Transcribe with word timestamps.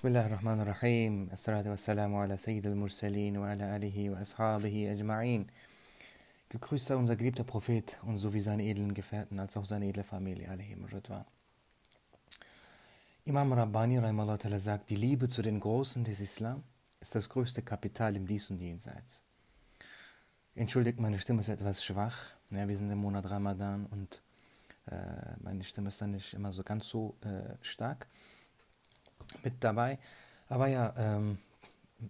بسم 0.00 0.08
الله 0.08 0.26
الرحمن 0.26 0.60
الرحيم 0.60 1.28
الصلاة 1.32 1.70
والسلام 1.70 2.14
على 2.14 2.36
سيد 2.36 2.66
المرسلين 2.66 3.36
وعلى 3.36 3.76
آله 3.76 4.10
وأصحابه 4.10 4.92
أجمعين 4.92 5.46
Gegrüßt 6.48 6.86
sei 6.86 6.96
unser 6.96 7.16
geliebter 7.16 7.44
Prophet 7.44 7.98
und 8.02 8.18
so 8.18 8.32
wie 8.32 8.40
seine 8.40 8.64
edlen 8.64 8.94
Gefährten 8.94 9.40
als 9.40 9.56
auch 9.56 9.64
seine 9.64 9.86
edle 9.86 10.04
Familie, 10.04 10.48
alaihim 10.48 10.84
ridwan. 10.84 11.24
Imam 13.24 13.52
Rabbani 13.52 13.98
Rahimahullah 13.98 14.58
sagt, 14.58 14.90
die 14.90 14.96
Liebe 14.96 15.28
zu 15.28 15.42
den 15.42 15.58
Großen 15.58 16.04
des 16.04 16.20
Islam 16.20 16.62
ist 17.00 17.14
das 17.14 17.28
größte 17.28 17.62
Kapital 17.62 18.14
im 18.16 18.26
Dies 18.26 18.50
und 18.50 18.60
Jenseits. 18.60 19.22
Entschuldigt, 20.54 21.00
meine 21.00 21.18
Stimme 21.18 21.40
ist 21.40 21.48
etwas 21.48 21.84
schwach. 21.84 22.16
Ja, 22.50 22.66
wir 22.68 22.76
sind 22.76 22.90
im 22.90 22.98
Monat 22.98 23.28
Ramadan 23.28 23.86
und 23.86 24.22
äh, 24.86 24.96
meine 25.40 25.64
Stimme 25.64 25.88
ist 25.88 26.00
dann 26.00 26.12
nicht 26.12 26.32
immer 26.34 26.52
so 26.52 26.62
ganz 26.62 26.88
so 26.88 27.16
äh, 27.22 27.56
stark 27.60 28.06
mit 29.43 29.63
dabei. 29.63 29.99
Aber 30.49 30.67
ja, 30.67 30.93
ähm, 30.97 31.37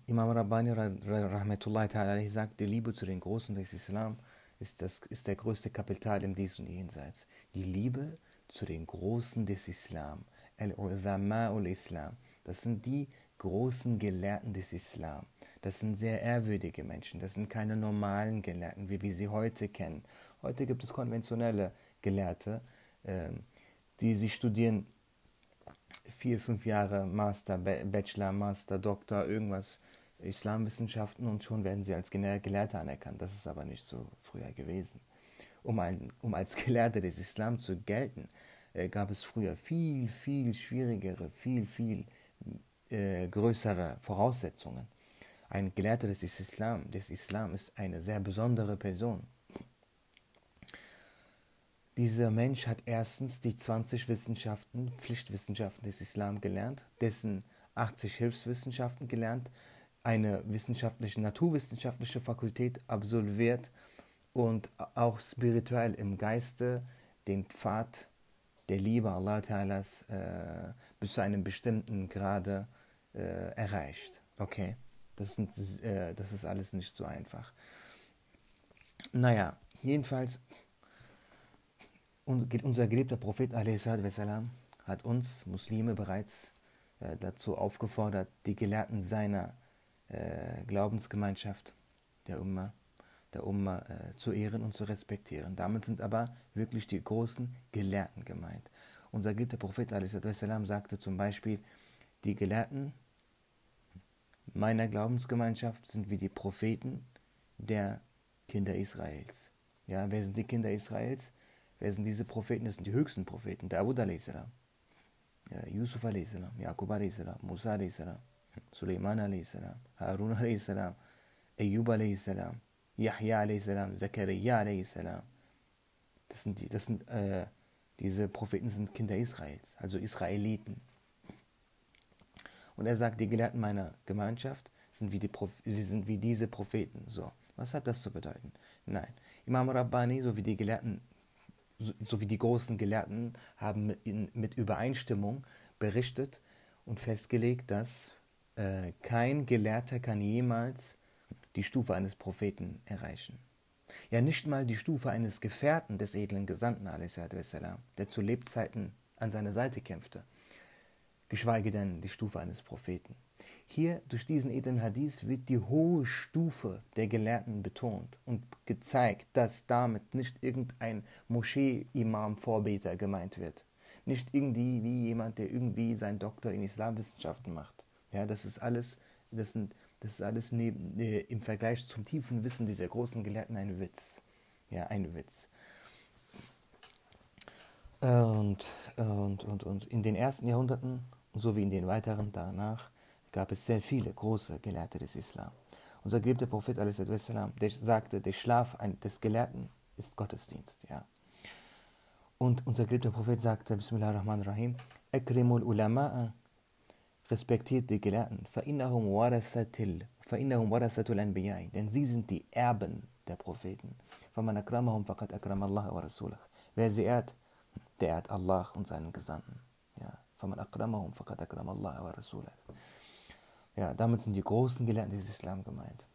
Imam 0.07 0.29
Rabbani 0.29 0.71
Rahmetullah 0.71 1.83
ta'ala 1.83 2.27
sagt, 2.27 2.59
die 2.59 2.65
Liebe 2.65 2.93
zu 2.93 3.05
den 3.05 3.19
Großen 3.19 3.53
des 3.55 3.73
Islam 3.73 4.17
ist, 4.59 4.81
das, 4.81 5.01
ist 5.09 5.27
der 5.27 5.35
größte 5.35 5.69
Kapital 5.69 6.23
im 6.23 6.33
Dies 6.33 6.59
und 6.59 6.67
Jenseits. 6.67 7.27
Die 7.53 7.63
Liebe 7.63 8.17
zu 8.47 8.65
den 8.65 8.85
Großen 8.85 9.45
des 9.45 9.67
Islam, 9.67 10.23
Al-Uzama 10.57 11.49
ul-Islam, 11.51 12.15
das 12.43 12.61
sind 12.61 12.85
die 12.85 13.07
großen 13.37 13.99
Gelehrten 13.99 14.53
des 14.53 14.73
Islam. 14.73 15.25
Das 15.61 15.79
sind 15.79 15.95
sehr 15.95 16.21
ehrwürdige 16.21 16.83
Menschen, 16.83 17.19
das 17.19 17.33
sind 17.33 17.49
keine 17.49 17.75
normalen 17.75 18.41
Gelehrten, 18.41 18.89
wie 18.89 19.01
wir 19.01 19.13
sie 19.13 19.27
heute 19.27 19.67
kennen. 19.67 20.03
Heute 20.41 20.65
gibt 20.65 20.83
es 20.83 20.93
konventionelle 20.93 21.71
Gelehrte, 22.01 22.61
ähm, 23.03 23.43
die 23.99 24.15
sie 24.15 24.29
studieren 24.29 24.85
vier, 26.05 26.39
fünf 26.39 26.65
Jahre 26.65 27.05
Master, 27.05 27.57
Bachelor, 27.57 28.31
Master, 28.31 28.79
Doktor, 28.79 29.25
irgendwas, 29.25 29.79
Islamwissenschaften 30.19 31.27
und 31.27 31.43
schon 31.43 31.63
werden 31.63 31.83
sie 31.83 31.93
als 31.93 32.11
Gelehrte 32.11 32.79
anerkannt. 32.79 33.21
Das 33.21 33.33
ist 33.33 33.47
aber 33.47 33.65
nicht 33.65 33.83
so 33.83 34.07
früher 34.21 34.51
gewesen. 34.51 34.99
Um, 35.63 35.79
ein, 35.79 36.11
um 36.21 36.33
als 36.33 36.55
Gelehrte 36.55 37.01
des 37.01 37.17
Islam 37.17 37.59
zu 37.59 37.77
gelten, 37.77 38.27
äh, 38.73 38.89
gab 38.89 39.11
es 39.11 39.23
früher 39.23 39.55
viel, 39.55 40.07
viel 40.07 40.53
schwierigere, 40.53 41.29
viel, 41.29 41.65
viel 41.65 42.05
äh, 42.89 43.27
größere 43.27 43.97
Voraussetzungen. 43.99 44.87
Ein 45.49 45.73
Gelehrter 45.75 46.07
des 46.07 46.23
Islam, 46.23 46.89
des 46.91 47.09
Islam 47.09 47.53
ist 47.53 47.77
eine 47.77 48.01
sehr 48.01 48.19
besondere 48.19 48.77
Person. 48.77 49.27
Dieser 51.97 52.31
Mensch 52.31 52.67
hat 52.67 52.83
erstens 52.85 53.41
die 53.41 53.57
20 53.57 54.07
Wissenschaften, 54.07 54.91
Pflichtwissenschaften 54.97 55.83
des 55.83 55.99
Islam 55.99 56.39
gelernt, 56.39 56.85
dessen 57.01 57.43
80 57.75 58.15
Hilfswissenschaften 58.15 59.07
gelernt, 59.07 59.49
eine 60.03 60.41
wissenschaftliche, 60.47 61.21
naturwissenschaftliche 61.21 62.19
Fakultät 62.19 62.79
absolviert 62.87 63.71
und 64.33 64.69
auch 64.95 65.19
spirituell 65.19 65.93
im 65.93 66.17
Geiste 66.17 66.81
den 67.27 67.45
Pfad 67.45 68.07
der 68.69 68.79
Liebe 68.79 69.11
Allah 69.11 69.39
Ta'alas 69.39 70.07
äh, 70.09 70.73
bis 70.99 71.13
zu 71.13 71.21
einem 71.21 71.43
bestimmten 71.43 72.07
Grade 72.07 72.67
äh, 73.13 73.53
erreicht. 73.55 74.21
Okay, 74.37 74.77
das, 75.17 75.35
sind, 75.35 75.55
äh, 75.83 76.13
das 76.13 76.31
ist 76.31 76.45
alles 76.45 76.71
nicht 76.71 76.95
so 76.95 77.03
einfach. 77.03 77.53
Naja, 79.11 79.57
jedenfalls 79.81 80.39
unser 82.25 82.87
geliebter 82.87 83.17
Prophet 83.17 83.53
wassalam, 83.53 84.49
hat 84.85 85.05
uns 85.05 85.45
Muslime 85.45 85.93
bereits 85.95 86.53
äh, 86.99 87.17
dazu 87.17 87.57
aufgefordert, 87.57 88.29
die 88.45 88.55
Gelehrten 88.55 89.03
seiner 89.03 89.53
äh, 90.09 90.63
Glaubensgemeinschaft, 90.67 91.73
der 92.27 92.41
Umma, 92.41 92.73
der 93.33 93.45
Umma 93.45 93.79
äh, 93.79 94.15
zu 94.15 94.31
ehren 94.31 94.61
und 94.61 94.73
zu 94.73 94.83
respektieren. 94.83 95.55
Damit 95.55 95.85
sind 95.85 96.01
aber 96.01 96.35
wirklich 96.53 96.87
die 96.87 97.03
großen 97.03 97.55
Gelehrten 97.71 98.25
gemeint. 98.25 98.69
Unser 99.11 99.33
geliebter 99.33 99.57
Prophet 99.57 99.91
wassalam, 99.91 100.65
sagte 100.65 100.97
zum 100.97 101.17
Beispiel, 101.17 101.59
die 102.23 102.35
Gelehrten 102.35 102.93
meiner 104.53 104.87
Glaubensgemeinschaft 104.87 105.89
sind 105.91 106.09
wie 106.09 106.17
die 106.17 106.29
Propheten 106.29 107.05
der 107.57 108.01
Kinder 108.47 108.75
Israels. 108.75 109.49
Ja, 109.87 110.09
wer 110.09 110.23
sind 110.23 110.37
die 110.37 110.43
Kinder 110.43 110.71
Israels? 110.71 111.33
Wer 111.81 111.91
sind 111.91 112.03
diese 112.03 112.25
Propheten? 112.25 112.65
Das 112.65 112.75
sind 112.75 112.85
die 112.85 112.91
höchsten 112.91 113.25
Propheten. 113.25 113.67
Dawud 113.67 113.99
a.s., 113.99 114.27
ja, 114.27 115.67
Yusuf 115.67 116.05
a.s., 116.05 116.35
Jakub 116.59 116.91
a.s., 116.91 117.21
Musa 117.41 117.73
a.s., 117.73 118.03
Suleiman 118.71 119.19
a.s., 119.19 119.57
Harun 119.95 120.33
a.s., 120.33 120.71
Ayyub 121.59 121.89
a.s., 121.89 122.29
Yahya 122.97 123.39
a.s., 123.39 123.65
Zakaria 123.95 124.59
a.s. 124.59 124.93
Das 126.29 126.43
sind, 126.43 126.59
die, 126.59 126.69
das 126.69 126.85
sind 126.85 127.07
äh, 127.09 127.47
diese 127.99 128.27
Propheten 128.27 128.69
sind 128.69 128.93
Kinder 128.93 129.17
Israels, 129.17 129.75
also 129.79 129.97
Israeliten. 129.97 130.79
Und 132.75 132.85
er 132.85 132.95
sagt, 132.95 133.19
die 133.19 133.27
Gelehrten 133.27 133.59
meiner 133.59 133.95
Gemeinschaft 134.05 134.71
sind 134.91 135.11
wie, 135.11 135.19
die 135.19 135.81
sind 135.81 136.07
wie 136.07 136.19
diese 136.19 136.47
Propheten. 136.47 137.05
So, 137.07 137.31
was 137.55 137.73
hat 137.73 137.87
das 137.87 138.03
zu 138.03 138.11
bedeuten? 138.11 138.51
Nein, 138.85 139.11
Imam 139.47 139.67
Rabbani 139.69 140.21
sowie 140.21 140.43
die 140.43 140.55
Gelehrten 140.55 141.01
sowie 141.99 142.25
die 142.25 142.37
großen 142.37 142.77
Gelehrten 142.77 143.33
haben 143.57 143.95
mit 144.33 144.53
Übereinstimmung 144.55 145.45
berichtet 145.79 146.41
und 146.85 146.99
festgelegt, 146.99 147.71
dass 147.71 148.13
äh, 148.55 148.93
kein 149.01 149.45
Gelehrter 149.45 149.99
kann 149.99 150.21
jemals 150.21 150.97
die 151.55 151.63
Stufe 151.63 151.95
eines 151.95 152.15
Propheten 152.15 152.81
erreichen. 152.85 153.39
Ja, 154.09 154.21
nicht 154.21 154.47
mal 154.47 154.65
die 154.65 154.77
Stufe 154.77 155.09
eines 155.09 155.41
Gefährten 155.41 155.97
des 155.97 156.15
edlen 156.15 156.45
Gesandten, 156.45 156.87
der 157.97 158.07
zu 158.07 158.21
Lebzeiten 158.21 158.93
an 159.17 159.31
seiner 159.31 159.51
Seite 159.51 159.81
kämpfte, 159.81 160.23
geschweige 161.31 161.71
denn 161.71 162.01
die 162.01 162.09
Stufe 162.09 162.41
eines 162.41 162.61
Propheten. 162.61 163.15
Hier 163.65 164.01
durch 164.09 164.27
diesen 164.27 164.51
edlen 164.51 164.81
Hadith 164.81 165.29
wird 165.29 165.47
die 165.47 165.59
hohe 165.59 166.05
Stufe 166.05 166.83
der 166.97 167.07
Gelehrten 167.07 167.63
betont 167.63 168.19
und 168.25 168.43
gezeigt, 168.65 169.27
dass 169.31 169.65
damit 169.65 170.13
nicht 170.13 170.43
irgendein 170.43 171.05
Moschee-Imam-Vorbeter 171.29 172.97
gemeint 172.97 173.39
wird. 173.39 173.63
Nicht 174.03 174.33
irgendwie 174.33 174.83
wie 174.83 175.05
jemand, 175.05 175.37
der 175.37 175.49
irgendwie 175.49 175.95
seinen 175.95 176.19
Doktor 176.19 176.51
in 176.51 176.63
Islamwissenschaften 176.63 177.53
macht. 177.53 177.85
Ja, 178.11 178.25
das 178.25 178.43
ist 178.43 178.59
alles, 178.59 178.99
das, 179.31 179.53
sind, 179.53 179.73
das 180.01 180.15
ist 180.15 180.23
alles 180.23 180.51
neben, 180.51 180.99
äh, 180.99 181.21
im 181.21 181.41
Vergleich 181.41 181.87
zum 181.87 182.03
tiefen 182.03 182.43
Wissen 182.43 182.65
dieser 182.65 182.89
großen 182.89 183.23
Gelehrten 183.23 183.55
ein 183.55 183.79
Witz. 183.79 184.21
Ja, 184.69 184.87
ein 184.87 185.15
Witz. 185.15 185.47
Und, 188.01 188.69
und, 188.97 189.45
und, 189.45 189.63
und 189.63 189.85
in 189.85 190.03
den 190.03 190.15
ersten 190.15 190.49
Jahrhunderten 190.49 190.99
sowie 191.33 191.63
in 191.63 191.69
den 191.69 191.87
weiteren 191.87 192.31
danach 192.31 192.89
gab 193.31 193.51
es 193.51 193.65
sehr 193.65 193.81
viele 193.81 194.11
große 194.11 194.59
Gelehrte 194.59 194.99
des 194.99 195.15
Islam. 195.15 195.51
Unser 196.03 196.19
geliebter 196.19 196.47
Prophet 196.47 196.77
der 196.77 197.69
sagte, 197.69 198.19
der 198.19 198.31
Schlaf 198.31 198.75
des 199.03 199.21
Gelehrten 199.21 199.69
ist 199.97 200.15
Gottesdienst. 200.15 200.79
Ja. 200.89 201.05
Und 202.37 202.65
unser 202.65 202.85
geliebter 202.85 203.11
Prophet 203.11 203.39
sagte, 203.39 203.75
Bismillah 203.75 204.09
ar-Rahman 204.09 204.41
ar-Rahim, 204.41 204.75
Akrimul 205.11 205.61
ulama'a, 205.61 206.31
respektiert 207.29 207.89
die 207.89 208.01
Gelehrten, 208.01 208.45
fa'innahum 208.47 209.13
warathatil, 209.13 210.07
fa'innahum 210.27 210.71
warathatul 210.71 211.17
denn 211.17 211.89
sie 211.89 212.05
sind 212.05 212.29
die 212.29 212.45
Erben 212.51 213.07
der 213.27 213.35
Propheten. 213.35 213.95
Faman 214.33 214.57
akramahum 214.57 215.05
faqad 215.05 215.33
akram 215.33 215.63
Allah 215.63 215.93
wa 215.93 215.99
rasulah. 215.99 216.39
Wer 216.75 216.89
sie 216.89 217.03
ehrt, 217.03 217.35
der 217.99 218.09
ehrt 218.09 218.29
Allah 218.29 218.67
und 218.73 218.87
seinen 218.87 219.11
Gesandten. 219.11 219.59
Ja. 219.99 220.17
Ja, 223.75 223.93
damit 223.93 224.21
sind 224.21 224.33
die 224.33 224.41
großen 224.41 224.85
Gelehrten 224.85 225.11
des 225.11 225.29
Islam 225.29 225.63
gemeint. 225.63 226.05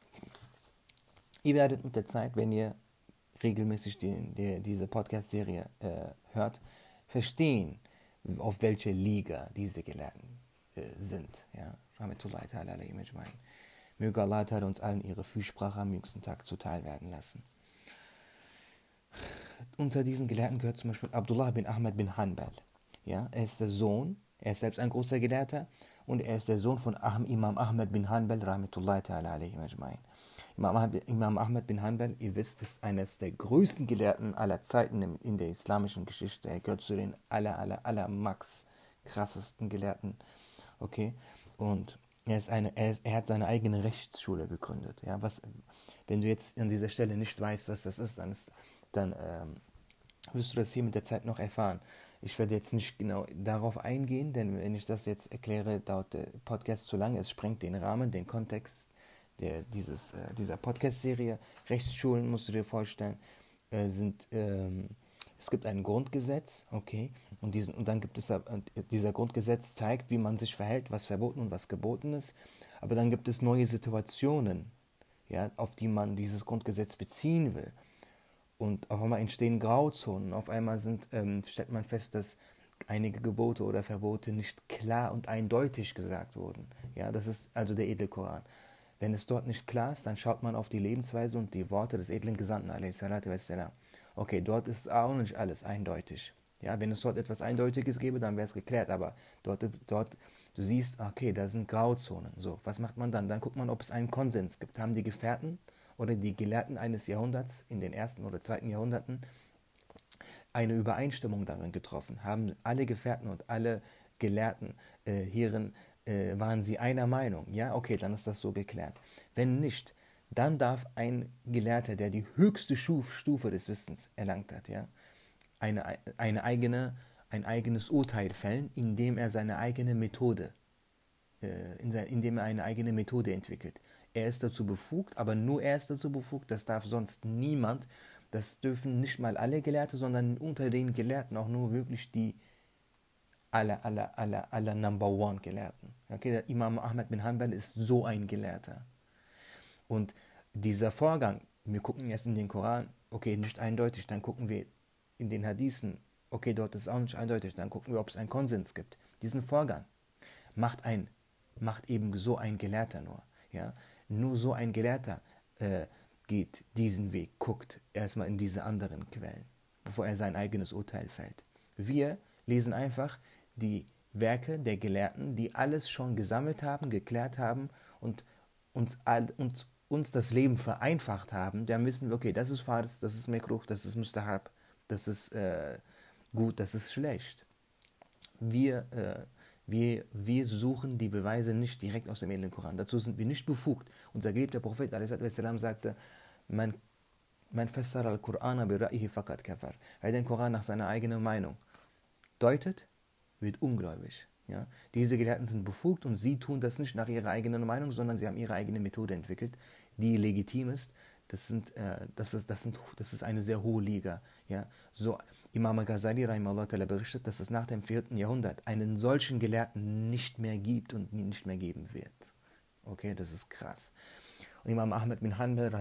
Ihr 1.42 1.54
werdet 1.54 1.84
mit 1.84 1.96
der 1.96 2.06
Zeit, 2.06 2.36
wenn 2.36 2.52
ihr 2.52 2.74
regelmäßig 3.42 3.96
die, 3.98 4.34
die, 4.34 4.60
diese 4.60 4.86
Podcast-Serie 4.86 5.68
äh, 5.80 6.08
hört, 6.32 6.60
verstehen, 7.06 7.78
auf 8.38 8.60
welche 8.62 8.90
Liga 8.90 9.48
diese 9.56 9.82
Gelehrten 9.82 10.40
äh, 10.74 10.82
sind. 10.98 11.44
Ja, 11.52 11.76
Möge 13.98 14.22
Allah 14.22 14.44
uns 14.64 14.80
allen 14.80 15.02
ihre 15.02 15.24
Fürsprache 15.24 15.80
am 15.80 15.92
jüngsten 15.92 16.20
Tag 16.20 16.44
zuteil 16.44 16.84
werden 16.84 17.10
lassen. 17.10 17.42
Unter 19.78 20.04
diesen 20.04 20.28
Gelehrten 20.28 20.58
gehört 20.58 20.76
zum 20.76 20.90
Beispiel 20.90 21.08
Abdullah 21.12 21.50
bin 21.50 21.66
Ahmed 21.66 21.96
bin 21.96 22.16
Hanbal. 22.16 22.52
Ja, 23.04 23.28
er 23.30 23.44
ist 23.44 23.60
der 23.60 23.70
Sohn, 23.70 24.20
er 24.46 24.52
ist 24.52 24.60
selbst 24.60 24.78
ein 24.78 24.90
großer 24.90 25.18
Gelehrter 25.18 25.66
und 26.06 26.20
er 26.20 26.36
ist 26.36 26.48
der 26.48 26.58
Sohn 26.58 26.78
von 26.78 26.96
Imam 27.26 27.58
Ahmed 27.58 27.90
bin 27.90 28.08
Hanbal, 28.08 28.40
rahmetullahi 28.40 29.00
ta'ala 29.00 29.32
alayhi 29.32 29.56
majma'in. 29.56 29.98
Imam 31.08 31.36
Ahmed 31.36 31.66
bin 31.66 31.82
Hanbal, 31.82 32.14
ihr 32.20 32.36
wisst, 32.36 32.62
ist 32.62 32.84
eines 32.84 33.18
der 33.18 33.32
größten 33.32 33.88
Gelehrten 33.88 34.34
aller 34.34 34.62
Zeiten 34.62 35.02
in 35.02 35.36
der 35.36 35.48
islamischen 35.48 36.06
Geschichte. 36.06 36.48
Er 36.48 36.60
gehört 36.60 36.80
zu 36.80 36.94
den 36.94 37.16
aller, 37.28 37.58
aller, 37.58 37.84
aller 37.84 38.06
max 38.06 38.66
krassesten 39.04 39.68
Gelehrten. 39.68 40.16
Okay? 40.78 41.12
Und 41.56 41.98
er, 42.24 42.38
ist 42.38 42.48
eine, 42.48 42.70
er, 42.76 42.90
ist, 42.90 43.00
er 43.02 43.16
hat 43.16 43.26
seine 43.26 43.48
eigene 43.48 43.82
Rechtsschule 43.82 44.46
gegründet. 44.46 45.02
Ja, 45.04 45.20
was, 45.22 45.42
wenn 46.06 46.20
du 46.20 46.28
jetzt 46.28 46.56
an 46.56 46.68
dieser 46.68 46.88
Stelle 46.88 47.16
nicht 47.16 47.40
weißt, 47.40 47.68
was 47.68 47.82
das 47.82 47.98
ist, 47.98 48.20
dann, 48.20 48.30
ist, 48.30 48.52
dann 48.92 49.12
ähm, 49.20 49.56
wirst 50.34 50.52
du 50.52 50.58
das 50.58 50.72
hier 50.72 50.84
mit 50.84 50.94
der 50.94 51.02
Zeit 51.02 51.24
noch 51.24 51.40
erfahren. 51.40 51.80
Ich 52.26 52.40
werde 52.40 52.56
jetzt 52.56 52.72
nicht 52.72 52.98
genau 52.98 53.24
darauf 53.32 53.78
eingehen, 53.78 54.32
denn 54.32 54.58
wenn 54.58 54.74
ich 54.74 54.84
das 54.84 55.04
jetzt 55.04 55.30
erkläre, 55.30 55.78
dauert 55.78 56.12
der 56.12 56.26
Podcast 56.44 56.88
zu 56.88 56.96
lange. 56.96 57.20
Es 57.20 57.30
sprengt 57.30 57.62
den 57.62 57.76
Rahmen, 57.76 58.10
den 58.10 58.26
Kontext 58.26 58.88
der, 59.38 59.62
dieses, 59.62 60.12
äh, 60.12 60.34
dieser 60.36 60.56
Podcast-Serie. 60.56 61.38
Rechtsschulen, 61.70 62.28
musst 62.28 62.48
du 62.48 62.52
dir 62.52 62.64
vorstellen, 62.64 63.16
äh, 63.70 63.88
sind, 63.90 64.26
ähm, 64.32 64.88
es 65.38 65.48
gibt 65.50 65.66
ein 65.66 65.84
Grundgesetz, 65.84 66.66
okay, 66.72 67.12
und, 67.40 67.54
diesen, 67.54 67.74
und 67.74 67.86
dann 67.86 68.00
gibt 68.00 68.18
es, 68.18 68.28
äh, 68.28 68.40
dieser 68.90 69.12
Grundgesetz 69.12 69.76
zeigt, 69.76 70.10
wie 70.10 70.18
man 70.18 70.36
sich 70.36 70.56
verhält, 70.56 70.90
was 70.90 71.06
verboten 71.06 71.38
und 71.38 71.52
was 71.52 71.68
geboten 71.68 72.12
ist. 72.12 72.34
Aber 72.80 72.96
dann 72.96 73.12
gibt 73.12 73.28
es 73.28 73.40
neue 73.40 73.68
Situationen, 73.68 74.72
ja, 75.28 75.52
auf 75.56 75.76
die 75.76 75.86
man 75.86 76.16
dieses 76.16 76.44
Grundgesetz 76.44 76.96
beziehen 76.96 77.54
will. 77.54 77.72
Und 78.58 78.90
auf 78.90 79.02
einmal 79.02 79.20
entstehen 79.20 79.60
Grauzonen. 79.60 80.32
Auf 80.32 80.48
einmal 80.48 80.78
sind, 80.78 81.08
ähm, 81.12 81.42
stellt 81.44 81.70
man 81.70 81.84
fest, 81.84 82.14
dass 82.14 82.38
einige 82.86 83.20
Gebote 83.20 83.64
oder 83.64 83.82
Verbote 83.82 84.32
nicht 84.32 84.68
klar 84.68 85.12
und 85.12 85.28
eindeutig 85.28 85.94
gesagt 85.94 86.36
wurden. 86.36 86.66
Ja, 86.94 87.12
das 87.12 87.26
ist 87.26 87.50
also 87.54 87.74
der 87.74 87.88
Edelkoran. 87.88 88.42
Wenn 88.98 89.12
es 89.12 89.26
dort 89.26 89.46
nicht 89.46 89.66
klar 89.66 89.92
ist, 89.92 90.06
dann 90.06 90.16
schaut 90.16 90.42
man 90.42 90.56
auf 90.56 90.68
die 90.68 90.78
Lebensweise 90.78 91.38
und 91.38 91.52
die 91.52 91.70
Worte 91.70 91.98
des 91.98 92.08
edlen 92.08 92.36
Gesandten. 92.36 92.70
Okay, 94.14 94.40
dort 94.40 94.68
ist 94.68 94.90
auch 94.90 95.14
nicht 95.14 95.36
alles 95.36 95.64
eindeutig. 95.64 96.32
Ja, 96.62 96.80
wenn 96.80 96.90
es 96.90 97.02
dort 97.02 97.18
etwas 97.18 97.42
Eindeutiges 97.42 97.98
gäbe, 97.98 98.18
dann 98.18 98.36
wäre 98.36 98.46
es 98.46 98.54
geklärt. 98.54 98.88
Aber 98.88 99.14
dort, 99.42 99.68
dort, 99.86 100.16
du 100.54 100.62
siehst, 100.62 100.98
okay, 100.98 101.34
da 101.34 101.46
sind 101.48 101.68
Grauzonen. 101.68 102.32
So, 102.38 102.58
was 102.64 102.78
macht 102.78 102.96
man 102.96 103.12
dann? 103.12 103.28
Dann 103.28 103.40
guckt 103.40 103.56
man, 103.56 103.68
ob 103.68 103.82
es 103.82 103.90
einen 103.90 104.10
Konsens 104.10 104.58
gibt. 104.58 104.78
Haben 104.78 104.94
die 104.94 105.02
Gefährten 105.02 105.58
oder 105.98 106.14
die 106.14 106.36
Gelehrten 106.36 106.78
eines 106.78 107.06
Jahrhunderts 107.06 107.64
in 107.68 107.80
den 107.80 107.92
ersten 107.92 108.24
oder 108.24 108.40
zweiten 108.40 108.68
Jahrhunderten 108.68 109.20
eine 110.52 110.74
Übereinstimmung 110.74 111.44
darin 111.44 111.72
getroffen? 111.72 112.24
Haben 112.24 112.54
alle 112.62 112.86
Gefährten 112.86 113.28
und 113.28 113.48
alle 113.48 113.82
Gelehrten 114.18 114.74
äh, 115.04 115.22
hierin 115.22 115.74
äh, 116.04 116.38
waren 116.38 116.62
sie 116.62 116.78
einer 116.78 117.06
Meinung? 117.06 117.52
Ja, 117.52 117.74
okay, 117.74 117.96
dann 117.96 118.14
ist 118.14 118.26
das 118.26 118.40
so 118.40 118.52
geklärt. 118.52 118.98
Wenn 119.34 119.60
nicht, 119.60 119.94
dann 120.30 120.58
darf 120.58 120.86
ein 120.94 121.32
Gelehrter, 121.44 121.96
der 121.96 122.10
die 122.10 122.24
höchste 122.34 122.76
Stufe 122.76 123.50
des 123.50 123.68
Wissens 123.68 124.10
erlangt 124.16 124.52
hat, 124.52 124.68
ja, 124.68 124.88
eine, 125.58 125.98
eine 126.16 126.44
eigene, 126.44 126.96
ein 127.30 127.44
eigenes 127.44 127.90
Urteil 127.90 128.32
fällen, 128.34 128.70
indem 128.74 129.18
er 129.18 129.30
seine 129.30 129.58
eigene 129.58 129.94
Methode, 129.94 130.52
indem 132.08 132.38
er 132.38 132.44
eine 132.44 132.64
eigene 132.64 132.92
Methode 132.92 133.32
entwickelt. 133.32 133.80
Er 134.14 134.28
ist 134.28 134.42
dazu 134.42 134.64
befugt, 134.64 135.16
aber 135.18 135.34
nur 135.34 135.62
er 135.62 135.76
ist 135.76 135.90
dazu 135.90 136.10
befugt, 136.10 136.50
das 136.50 136.64
darf 136.64 136.84
sonst 136.84 137.24
niemand. 137.24 137.86
Das 138.30 138.60
dürfen 138.60 139.00
nicht 139.00 139.18
mal 139.18 139.36
alle 139.36 139.62
Gelehrte, 139.62 139.96
sondern 139.96 140.36
unter 140.38 140.70
den 140.70 140.92
Gelehrten 140.92 141.36
auch 141.36 141.48
nur 141.48 141.72
wirklich 141.72 142.10
die 142.10 142.34
aller, 143.50 143.84
aller, 143.84 144.18
aller, 144.18 144.52
aller 144.52 144.74
Number 144.74 145.08
One 145.08 145.40
Gelehrten. 145.40 145.94
Okay, 146.08 146.30
der 146.30 146.48
Imam 146.48 146.78
Ahmed 146.78 147.08
bin 147.08 147.22
Hanbal 147.22 147.52
ist 147.52 147.74
so 147.74 148.04
ein 148.04 148.26
Gelehrter. 148.26 148.84
Und 149.88 150.14
dieser 150.52 150.90
Vorgang, 150.90 151.40
wir 151.64 151.80
gucken 151.80 152.08
jetzt 152.08 152.26
in 152.26 152.34
den 152.34 152.48
Koran, 152.48 152.88
okay, 153.10 153.36
nicht 153.36 153.58
eindeutig, 153.58 154.06
dann 154.06 154.22
gucken 154.22 154.48
wir 154.48 154.66
in 155.18 155.28
den 155.30 155.46
Hadithen, 155.46 155.98
okay, 156.30 156.54
dort 156.54 156.74
ist 156.74 156.88
auch 156.88 156.98
nicht 156.98 157.14
eindeutig, 157.14 157.54
dann 157.54 157.70
gucken 157.70 157.94
wir, 157.94 158.00
ob 158.00 158.08
es 158.08 158.16
einen 158.16 158.28
Konsens 158.28 158.74
gibt. 158.74 158.98
Diesen 159.22 159.42
Vorgang 159.42 159.84
macht 160.54 160.84
ein, 160.84 161.08
macht 161.60 161.90
eben 161.90 162.16
so 162.18 162.36
ein 162.36 162.58
Gelehrter 162.58 163.00
nur. 163.00 163.22
Ja? 163.52 163.74
Nur 164.08 164.36
so 164.36 164.52
ein 164.52 164.72
Gelehrter 164.72 165.20
äh, 165.58 165.86
geht 166.26 166.64
diesen 166.76 167.12
Weg, 167.12 167.38
guckt 167.38 167.80
erstmal 167.92 168.28
in 168.28 168.38
diese 168.38 168.64
anderen 168.64 169.08
Quellen, 169.10 169.44
bevor 169.84 170.06
er 170.06 170.16
sein 170.16 170.36
eigenes 170.36 170.72
Urteil 170.72 171.08
fällt. 171.08 171.44
Wir 171.76 172.18
lesen 172.46 172.72
einfach 172.72 173.18
die 173.54 173.86
Werke 174.12 174.58
der 174.58 174.76
Gelehrten, 174.76 175.36
die 175.36 175.54
alles 175.54 175.90
schon 175.90 176.16
gesammelt 176.16 176.62
haben, 176.62 176.90
geklärt 176.90 177.38
haben 177.38 177.70
und 178.00 178.24
uns, 178.72 178.98
all, 179.04 179.30
uns, 179.36 179.66
uns 179.88 180.10
das 180.10 180.32
Leben 180.32 180.56
vereinfacht 180.56 181.32
haben, 181.32 181.66
dann 181.66 181.84
wissen 181.86 182.08
wir, 182.08 182.16
okay, 182.16 182.32
das 182.32 182.50
ist 182.50 182.60
Fars, 182.60 183.00
das 183.00 183.14
ist 183.14 183.28
Mekruch, 183.28 183.66
das 183.66 183.84
ist 183.84 183.96
Mustahab, 183.96 184.50
das 184.88 185.08
ist 185.08 185.32
äh, 185.32 185.78
gut, 186.34 186.60
das 186.60 186.74
ist 186.74 186.92
schlecht. 186.92 187.46
Wir 188.38 188.86
äh, 188.92 189.35
wir, 189.66 190.04
wir 190.12 190.46
suchen 190.46 190.96
die 190.96 191.08
Beweise 191.08 191.52
nicht 191.52 191.82
direkt 191.82 192.08
aus 192.08 192.20
dem 192.20 192.30
edlen 192.30 192.50
Koran. 192.50 192.76
Dazu 192.76 192.98
sind 192.98 193.18
wir 193.18 193.26
nicht 193.26 193.46
befugt. 193.46 193.90
Unser 194.12 194.32
geliebter 194.32 194.60
Prophet 194.60 194.90
sagte, 195.58 195.96
man, 196.48 196.74
man 197.50 197.68
fassara 197.68 198.10
al-Qur'ana 198.10 198.64
bi 198.66 199.08
faqat 199.08 199.42
kafar. 199.42 199.74
Wer 200.00 200.12
den 200.12 200.24
Koran 200.24 200.52
nach 200.52 200.62
seiner 200.62 200.86
eigenen 200.86 201.22
Meinung 201.22 201.56
deutet, 202.38 202.86
wird 203.40 203.60
ungläubig. 203.60 204.28
Ja? 204.46 204.66
Diese 204.94 205.18
Gelehrten 205.18 205.46
sind 205.46 205.64
befugt 205.64 206.06
und 206.06 206.16
sie 206.16 206.38
tun 206.38 206.60
das 206.60 206.78
nicht 206.78 206.94
nach 206.94 207.08
ihrer 207.08 207.30
eigenen 207.30 207.66
Meinung, 207.66 207.90
sondern 207.90 208.18
sie 208.18 208.26
haben 208.26 208.36
ihre 208.36 208.54
eigene 208.54 208.78
Methode 208.80 209.14
entwickelt, 209.14 209.56
die 209.96 210.16
legitim 210.16 210.70
ist. 210.70 210.92
Das, 211.28 211.48
sind, 211.48 211.76
äh, 211.76 212.06
das, 212.14 212.34
ist, 212.34 212.50
das, 212.50 212.62
sind, 212.62 212.78
das 212.96 213.12
ist 213.12 213.22
eine 213.22 213.42
sehr 213.42 213.62
hohe 213.62 213.82
Liga. 213.82 214.22
Ja? 214.48 214.66
So, 214.92 215.18
Imam 215.52 215.84
Ghazali 215.84 216.26
berichtet, 216.26 217.26
dass 217.26 217.40
es 217.40 217.50
nach 217.50 217.66
dem 217.66 217.82
4. 217.82 218.04
Jahrhundert 218.10 218.66
einen 218.66 218.96
solchen 218.96 219.38
Gelehrten 219.38 220.10
nicht 220.10 220.38
mehr 220.38 220.56
gibt 220.58 220.94
und 220.94 221.12
nicht 221.12 221.46
mehr 221.46 221.56
geben 221.56 221.88
wird. 221.92 222.34
Okay, 222.84 223.14
das 223.14 223.32
ist 223.32 223.50
krass. 223.50 223.90
Und 224.62 224.70
Imam 224.70 224.92
Ahmed 224.92 225.20
bin 225.20 225.36
Hanbal 225.36 225.72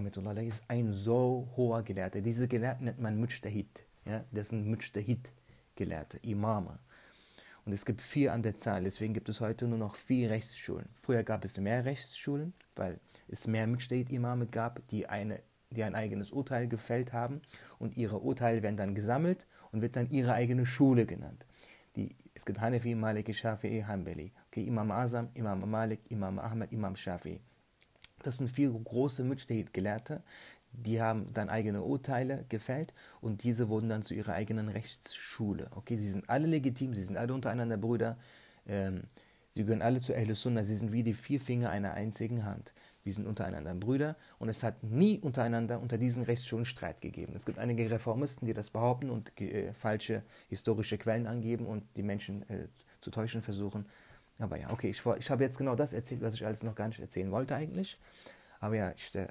ist 0.47 0.63
ein 0.67 0.93
so 0.93 1.47
hoher 1.55 1.83
Gelehrter. 1.83 2.21
Diese 2.21 2.47
Gelehrten 2.47 2.85
nennt 2.85 2.99
man 2.99 3.19
Mujtahid. 3.19 3.83
Ja? 4.05 4.23
Das 4.31 4.49
sind 4.49 4.67
Mujtahid-Gelehrte, 4.67 6.17
Imame. 6.23 6.79
Und 7.65 7.73
es 7.73 7.83
gibt 7.83 8.01
vier 8.01 8.31
an 8.31 8.43
der 8.43 8.57
Zahl, 8.57 8.83
deswegen 8.83 9.13
gibt 9.15 9.27
es 9.27 9.41
heute 9.41 9.67
nur 9.67 9.79
noch 9.79 9.95
vier 9.95 10.29
Rechtsschulen. 10.29 10.87
Früher 10.93 11.23
gab 11.23 11.43
es 11.43 11.57
mehr 11.57 11.83
Rechtsschulen, 11.83 12.53
weil 12.75 12.99
es 13.27 13.47
mehr 13.47 13.67
Mujtahid-Imame 13.67 14.47
gab, 14.47 14.87
die 14.87 15.07
eine 15.07 15.41
die 15.71 15.83
ein 15.83 15.95
eigenes 15.95 16.31
Urteil 16.31 16.67
gefällt 16.67 17.13
haben 17.13 17.41
und 17.79 17.97
ihre 17.97 18.19
Urteile 18.19 18.63
werden 18.63 18.77
dann 18.77 18.95
gesammelt 18.95 19.45
und 19.71 19.81
wird 19.81 19.95
dann 19.95 20.09
ihre 20.09 20.33
eigene 20.33 20.65
Schule 20.65 21.05
genannt. 21.05 21.45
Die, 21.95 22.15
es 22.33 22.45
gibt 22.45 22.59
Hanafi, 22.59 22.95
Maliki, 22.95 23.33
Shafi'i, 23.33 23.83
Hanbali. 23.83 24.31
Okay, 24.47 24.63
Imam 24.63 24.91
Azam, 24.91 25.29
Imam 25.33 25.69
Malik, 25.69 25.99
Imam 26.09 26.39
Ahmad, 26.39 26.71
Imam 26.71 26.93
Shafi'i. 26.93 27.39
Das 28.23 28.37
sind 28.37 28.49
vier 28.49 28.71
große 28.71 29.23
Mujtahid-Gelehrte, 29.23 30.23
die 30.71 31.01
haben 31.01 31.31
dann 31.33 31.49
eigene 31.49 31.83
Urteile 31.83 32.45
gefällt 32.49 32.93
und 33.21 33.43
diese 33.43 33.69
wurden 33.69 33.87
dann 33.87 34.03
zu 34.03 34.13
ihrer 34.13 34.33
eigenen 34.33 34.67
Rechtsschule. 34.67 35.69
Okay, 35.75 35.97
sie 35.97 36.09
sind 36.09 36.29
alle 36.29 36.47
legitim, 36.47 36.93
sie 36.93 37.03
sind 37.03 37.17
alle 37.17 37.33
untereinander 37.33 37.77
Brüder, 37.77 38.17
ähm, 38.67 39.03
sie 39.51 39.63
gehören 39.63 39.81
alle 39.81 40.01
zu 40.01 40.13
Ahl 40.13 40.33
Sunnah, 40.35 40.65
sie 40.65 40.75
sind 40.75 40.91
wie 40.91 41.03
die 41.03 41.13
vier 41.13 41.39
Finger 41.39 41.69
einer 41.69 41.93
einzigen 41.93 42.45
Hand. 42.45 42.73
Wir 43.05 43.13
sind 43.13 43.27
untereinander 43.27 43.75
Brüder 43.75 44.15
und 44.39 44.49
es 44.49 44.63
hat 44.63 44.83
nie 44.83 45.19
untereinander 45.19 45.79
unter 45.79 45.99
diesen 45.99 46.23
Rechtsschulen 46.23 46.65
Streit 46.65 47.01
gegeben. 47.01 47.33
Es 47.35 47.45
gibt 47.45 47.59
einige 47.59 47.89
Reformisten, 47.89 48.47
die 48.47 48.53
das 48.53 48.71
behaupten 48.71 49.11
und 49.11 49.39
äh, 49.39 49.73
falsche 49.73 50.23
historische 50.49 50.97
Quellen 50.97 51.27
angeben 51.27 51.67
und 51.67 51.83
die 51.95 52.03
Menschen 52.03 52.41
äh, 52.49 52.67
zu 53.01 53.11
täuschen 53.11 53.43
versuchen. 53.43 53.85
Aber 54.39 54.57
ja, 54.57 54.71
okay, 54.71 54.89
ich, 54.89 55.05
ich 55.19 55.29
habe 55.29 55.43
jetzt 55.43 55.59
genau 55.59 55.75
das 55.75 55.93
erzählt, 55.93 56.23
was 56.23 56.33
ich 56.33 56.45
alles 56.45 56.63
noch 56.63 56.73
gar 56.73 56.87
nicht 56.87 56.99
erzählen 56.99 57.31
wollte 57.31 57.55
eigentlich. 57.55 57.99
Aber 58.59 58.75
ja, 58.75 58.91
ich, 58.91 59.13
äh, 59.13 59.27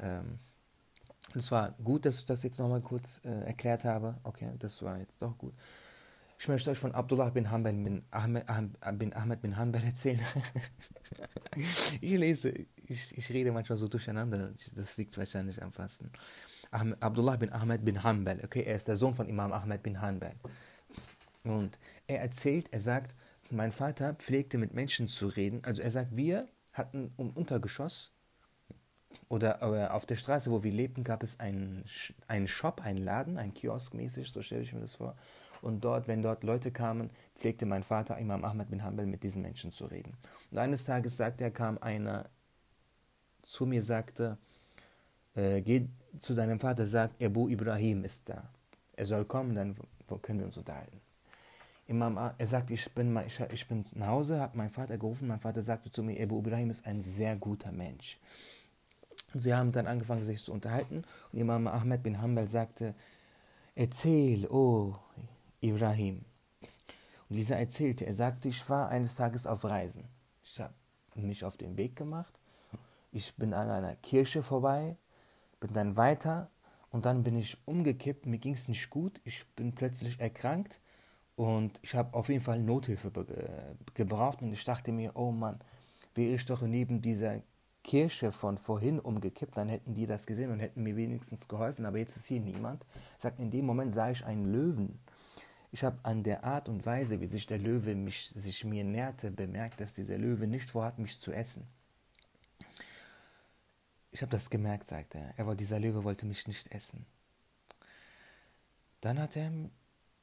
es 1.34 1.50
war 1.50 1.74
gut, 1.82 2.06
dass 2.06 2.20
ich 2.20 2.26
das 2.26 2.44
jetzt 2.44 2.58
nochmal 2.58 2.80
kurz 2.80 3.20
äh, 3.24 3.44
erklärt 3.44 3.84
habe. 3.84 4.16
Okay, 4.22 4.52
das 4.60 4.82
war 4.82 4.98
jetzt 4.98 5.20
doch 5.20 5.36
gut. 5.36 5.52
Ich 6.44 6.48
möchte 6.48 6.70
euch 6.70 6.78
von 6.78 6.92
Abdullah 6.92 7.30
bin 7.30 7.50
Hanbal 7.50 7.72
bin 7.72 8.02
Ahmed, 8.10 8.44
bin, 8.98 9.14
Ahmed 9.14 9.40
bin 9.40 9.56
Hanbal 9.56 9.82
erzählen. 9.82 10.20
ich 12.02 12.18
lese, 12.18 12.52
ich, 12.86 13.16
ich 13.16 13.30
rede 13.30 13.50
manchmal 13.50 13.78
so 13.78 13.88
durcheinander. 13.88 14.52
Das 14.74 14.98
liegt 14.98 15.16
wahrscheinlich 15.16 15.62
am 15.62 15.72
Fasten. 15.72 16.12
Abdullah 16.70 17.36
bin 17.36 17.50
Ahmed 17.50 17.82
bin 17.82 18.02
Hanbal. 18.02 18.42
Okay, 18.44 18.62
er 18.62 18.76
ist 18.76 18.88
der 18.88 18.98
Sohn 18.98 19.14
von 19.14 19.26
Imam 19.26 19.54
Ahmed 19.54 19.82
bin 19.82 20.02
Hanbal. 20.02 20.34
Und 21.44 21.78
er 22.06 22.20
erzählt, 22.20 22.68
er 22.72 22.80
sagt, 22.80 23.14
mein 23.48 23.72
Vater 23.72 24.12
pflegte 24.12 24.58
mit 24.58 24.74
Menschen 24.74 25.08
zu 25.08 25.28
reden. 25.28 25.64
Also 25.64 25.80
er 25.80 25.90
sagt, 25.90 26.14
wir 26.14 26.46
hatten 26.74 27.14
um 27.16 27.30
Untergeschoss 27.30 28.12
oder 29.30 29.94
auf 29.94 30.04
der 30.04 30.16
Straße, 30.16 30.50
wo 30.50 30.62
wir 30.62 30.72
lebten, 30.72 31.04
gab 31.04 31.22
es 31.22 31.40
einen, 31.40 31.84
einen 32.28 32.48
Shop, 32.48 32.82
einen 32.82 32.98
Laden, 32.98 33.38
ein 33.38 33.54
Kiosk 33.54 33.94
mäßig, 33.94 34.30
so 34.30 34.42
stelle 34.42 34.60
ich 34.60 34.74
mir 34.74 34.80
das 34.80 34.96
vor. 34.96 35.16
Und 35.64 35.80
dort, 35.80 36.08
wenn 36.08 36.22
dort 36.22 36.44
Leute 36.44 36.70
kamen, 36.70 37.10
pflegte 37.34 37.64
mein 37.64 37.82
Vater, 37.82 38.18
Imam 38.18 38.44
Ahmed 38.44 38.70
bin 38.70 38.84
Hanbal, 38.84 39.06
mit 39.06 39.22
diesen 39.22 39.40
Menschen 39.40 39.72
zu 39.72 39.86
reden. 39.86 40.14
Und 40.50 40.58
eines 40.58 40.84
Tages 40.84 41.16
sagte 41.16 41.44
er, 41.44 41.50
kam 41.50 41.78
einer 41.78 42.26
zu 43.42 43.64
mir, 43.64 43.82
sagte, 43.82 44.36
äh, 45.34 45.62
geh 45.62 45.86
zu 46.18 46.34
deinem 46.34 46.60
Vater, 46.60 46.86
sag, 46.86 47.10
Abu 47.20 47.48
Ibrahim 47.48 48.04
ist 48.04 48.28
da. 48.28 48.50
Er 48.94 49.06
soll 49.06 49.24
kommen, 49.24 49.54
dann 49.54 49.76
können 50.22 50.40
wir 50.40 50.46
uns 50.46 50.56
unterhalten. 50.56 51.00
Imam, 51.86 52.16
er 52.16 52.46
sagt, 52.46 52.70
ich 52.70 52.92
bin, 52.92 53.18
ich, 53.26 53.40
ich 53.40 53.66
bin 53.66 53.84
nach 53.94 54.08
Hause, 54.08 54.40
habe 54.40 54.56
meinen 54.56 54.70
Vater 54.70 54.98
gerufen. 54.98 55.28
Mein 55.28 55.40
Vater 55.40 55.62
sagte 55.62 55.90
zu 55.90 56.02
mir, 56.02 56.18
Ebu 56.20 56.40
Ibrahim 56.40 56.70
ist 56.70 56.86
ein 56.86 57.00
sehr 57.00 57.36
guter 57.36 57.72
Mensch. 57.72 58.18
Und 59.32 59.40
sie 59.40 59.54
haben 59.54 59.72
dann 59.72 59.86
angefangen, 59.86 60.24
sich 60.24 60.42
zu 60.42 60.52
unterhalten. 60.52 61.04
Und 61.32 61.38
Imam 61.38 61.66
Ahmed 61.66 62.02
bin 62.02 62.20
Hanbal 62.20 62.48
sagte, 62.48 62.94
erzähl, 63.74 64.46
oh 64.46 64.94
Ibrahim. 65.64 66.24
Und 67.28 67.36
dieser 67.36 67.56
erzählte, 67.56 68.06
er 68.06 68.14
sagte, 68.14 68.48
ich 68.48 68.68
war 68.68 68.90
eines 68.90 69.14
Tages 69.14 69.46
auf 69.46 69.64
Reisen. 69.64 70.04
Ich 70.42 70.60
habe 70.60 70.74
mich 71.14 71.44
auf 71.44 71.56
den 71.56 71.76
Weg 71.76 71.96
gemacht. 71.96 72.38
Ich 73.12 73.34
bin 73.36 73.54
an 73.54 73.70
einer 73.70 73.96
Kirche 73.96 74.42
vorbei, 74.42 74.96
bin 75.60 75.72
dann 75.72 75.96
weiter 75.96 76.50
und 76.90 77.06
dann 77.06 77.22
bin 77.22 77.36
ich 77.38 77.56
umgekippt. 77.64 78.26
Mir 78.26 78.38
ging 78.38 78.54
es 78.54 78.68
nicht 78.68 78.90
gut. 78.90 79.20
Ich 79.24 79.46
bin 79.56 79.74
plötzlich 79.74 80.20
erkrankt 80.20 80.80
und 81.36 81.80
ich 81.82 81.94
habe 81.94 82.14
auf 82.14 82.28
jeden 82.28 82.42
Fall 82.42 82.60
Nothilfe 82.60 83.10
gebraucht 83.94 84.42
und 84.42 84.52
ich 84.52 84.64
dachte 84.64 84.92
mir, 84.92 85.12
oh 85.16 85.30
Mann, 85.30 85.60
wäre 86.14 86.34
ich 86.34 86.44
doch 86.44 86.62
neben 86.62 87.00
dieser 87.00 87.40
Kirche 87.82 88.32
von 88.32 88.58
vorhin 88.58 88.98
umgekippt, 88.98 89.56
dann 89.56 89.68
hätten 89.68 89.94
die 89.94 90.06
das 90.06 90.26
gesehen 90.26 90.50
und 90.50 90.58
hätten 90.58 90.82
mir 90.82 90.96
wenigstens 90.96 91.48
geholfen, 91.48 91.84
aber 91.84 91.98
jetzt 91.98 92.16
ist 92.16 92.26
hier 92.26 92.40
niemand. 92.40 92.84
Sagt, 93.18 93.38
in 93.38 93.50
dem 93.50 93.66
Moment 93.66 93.94
sah 93.94 94.10
ich 94.10 94.24
einen 94.24 94.50
Löwen. 94.50 94.98
Ich 95.74 95.82
habe 95.82 95.98
an 96.04 96.22
der 96.22 96.44
Art 96.44 96.68
und 96.68 96.86
Weise, 96.86 97.20
wie 97.20 97.26
sich 97.26 97.48
der 97.48 97.58
Löwe 97.58 97.96
mich, 97.96 98.30
sich 98.36 98.62
mir 98.62 98.84
näherte, 98.84 99.32
bemerkt, 99.32 99.80
dass 99.80 99.92
dieser 99.92 100.16
Löwe 100.16 100.46
nicht 100.46 100.70
vorhat, 100.70 101.00
mich 101.00 101.20
zu 101.20 101.32
essen. 101.32 101.66
Ich 104.12 104.22
habe 104.22 104.30
das 104.30 104.50
gemerkt, 104.50 104.86
sagte 104.86 105.18
er. 105.18 105.34
Aber 105.36 105.56
dieser 105.56 105.80
Löwe 105.80 106.04
wollte 106.04 106.26
mich 106.26 106.46
nicht 106.46 106.70
essen. 106.70 107.04
Dann 109.00 109.18
hat 109.18 109.36
er 109.36 109.50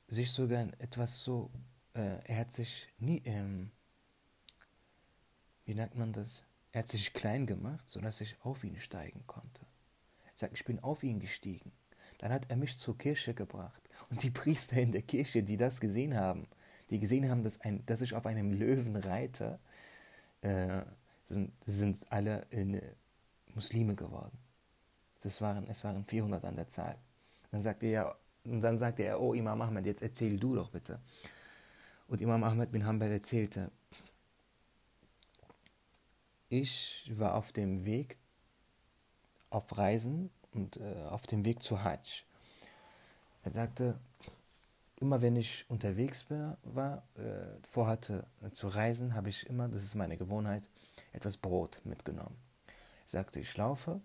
sich 0.08 0.32
sogar 0.32 0.68
etwas 0.80 1.22
so, 1.22 1.52
äh, 1.96 2.24
er 2.24 2.38
hat 2.38 2.54
sich 2.54 2.88
nie, 3.00 3.22
ähm, 3.26 3.72
wie 5.66 5.76
nennt 5.76 5.96
man 5.96 6.14
das? 6.14 6.46
Er 6.72 6.84
hat 6.84 6.90
sich 6.90 7.12
klein 7.12 7.46
gemacht, 7.46 7.90
sodass 7.90 8.22
ich 8.22 8.38
auf 8.46 8.64
ihn 8.64 8.80
steigen 8.80 9.28
konnte. 9.28 9.66
Er 10.28 10.38
sagt, 10.38 10.54
ich 10.54 10.64
bin 10.64 10.80
auf 10.80 11.04
ihn 11.04 11.20
gestiegen. 11.20 11.74
Dann 12.22 12.32
hat 12.32 12.46
er 12.50 12.56
mich 12.56 12.78
zur 12.78 12.96
Kirche 12.98 13.34
gebracht. 13.34 13.82
Und 14.12 14.22
die 14.22 14.30
Priester 14.30 14.78
in 14.78 14.92
der 14.92 15.02
Kirche, 15.02 15.42
die 15.42 15.58
das 15.58 15.82
gesehen 15.82 16.16
haben, 16.16 16.48
die 16.92 17.00
gesehen 17.00 17.28
haben, 17.28 17.42
dass, 17.42 17.60
ein, 17.62 17.84
dass 17.88 18.02
ich 18.02 18.14
auf 18.14 18.28
einem 18.28 18.54
Löwen 18.54 18.96
reite, 18.96 19.60
äh, 20.42 20.84
sind, 21.28 21.52
sind 21.66 21.98
alle 22.12 22.46
äh, 22.52 22.80
Muslime 23.56 23.96
geworden. 23.96 24.38
Das 25.22 25.42
waren, 25.42 25.68
es 25.68 25.84
waren 25.84 26.06
400 26.06 26.46
an 26.46 26.56
der 26.56 26.70
Zahl. 26.70 26.96
Dann 27.50 27.62
sagte 27.62 27.88
er, 27.88 28.16
und 28.44 28.62
dann 28.62 28.78
sagte 28.78 29.02
er, 29.02 29.20
oh 29.20 29.34
Imam 29.34 29.60
Ahmed, 29.62 29.88
jetzt 29.88 30.04
erzähl 30.04 30.38
du 30.38 30.56
doch 30.56 30.70
bitte. 30.70 31.00
Und 32.08 32.22
Imam 32.22 32.44
Ahmed 32.44 32.72
bin 32.72 32.86
Hanbal 32.86 33.12
erzählte, 33.12 33.72
ich 36.50 37.12
war 37.16 37.34
auf 37.34 37.52
dem 37.52 37.86
Weg 37.86 38.18
auf 39.50 39.76
Reisen 39.76 40.30
und 40.54 40.78
äh, 40.78 41.04
auf 41.10 41.28
dem 41.28 41.46
Weg 41.46 41.64
zu 41.64 41.84
Hajj. 41.84 42.24
Er 43.44 43.52
sagte, 43.52 44.00
immer 44.98 45.22
wenn 45.22 45.36
ich 45.36 45.66
unterwegs 45.70 46.28
war, 46.30 47.04
äh, 47.16 47.22
vorhatte 47.64 48.26
äh, 48.42 48.52
zu 48.52 48.68
reisen, 48.68 49.16
habe 49.16 49.30
ich 49.30 49.48
immer, 49.48 49.68
das 49.68 49.84
ist 49.84 49.96
meine 49.96 50.18
Gewohnheit, 50.18 50.70
etwas 51.12 51.38
Brot 51.38 51.82
mitgenommen. 51.84 52.38
Er 52.68 53.10
sagte, 53.10 53.40
ich 53.40 53.58
laufe, 53.58 54.02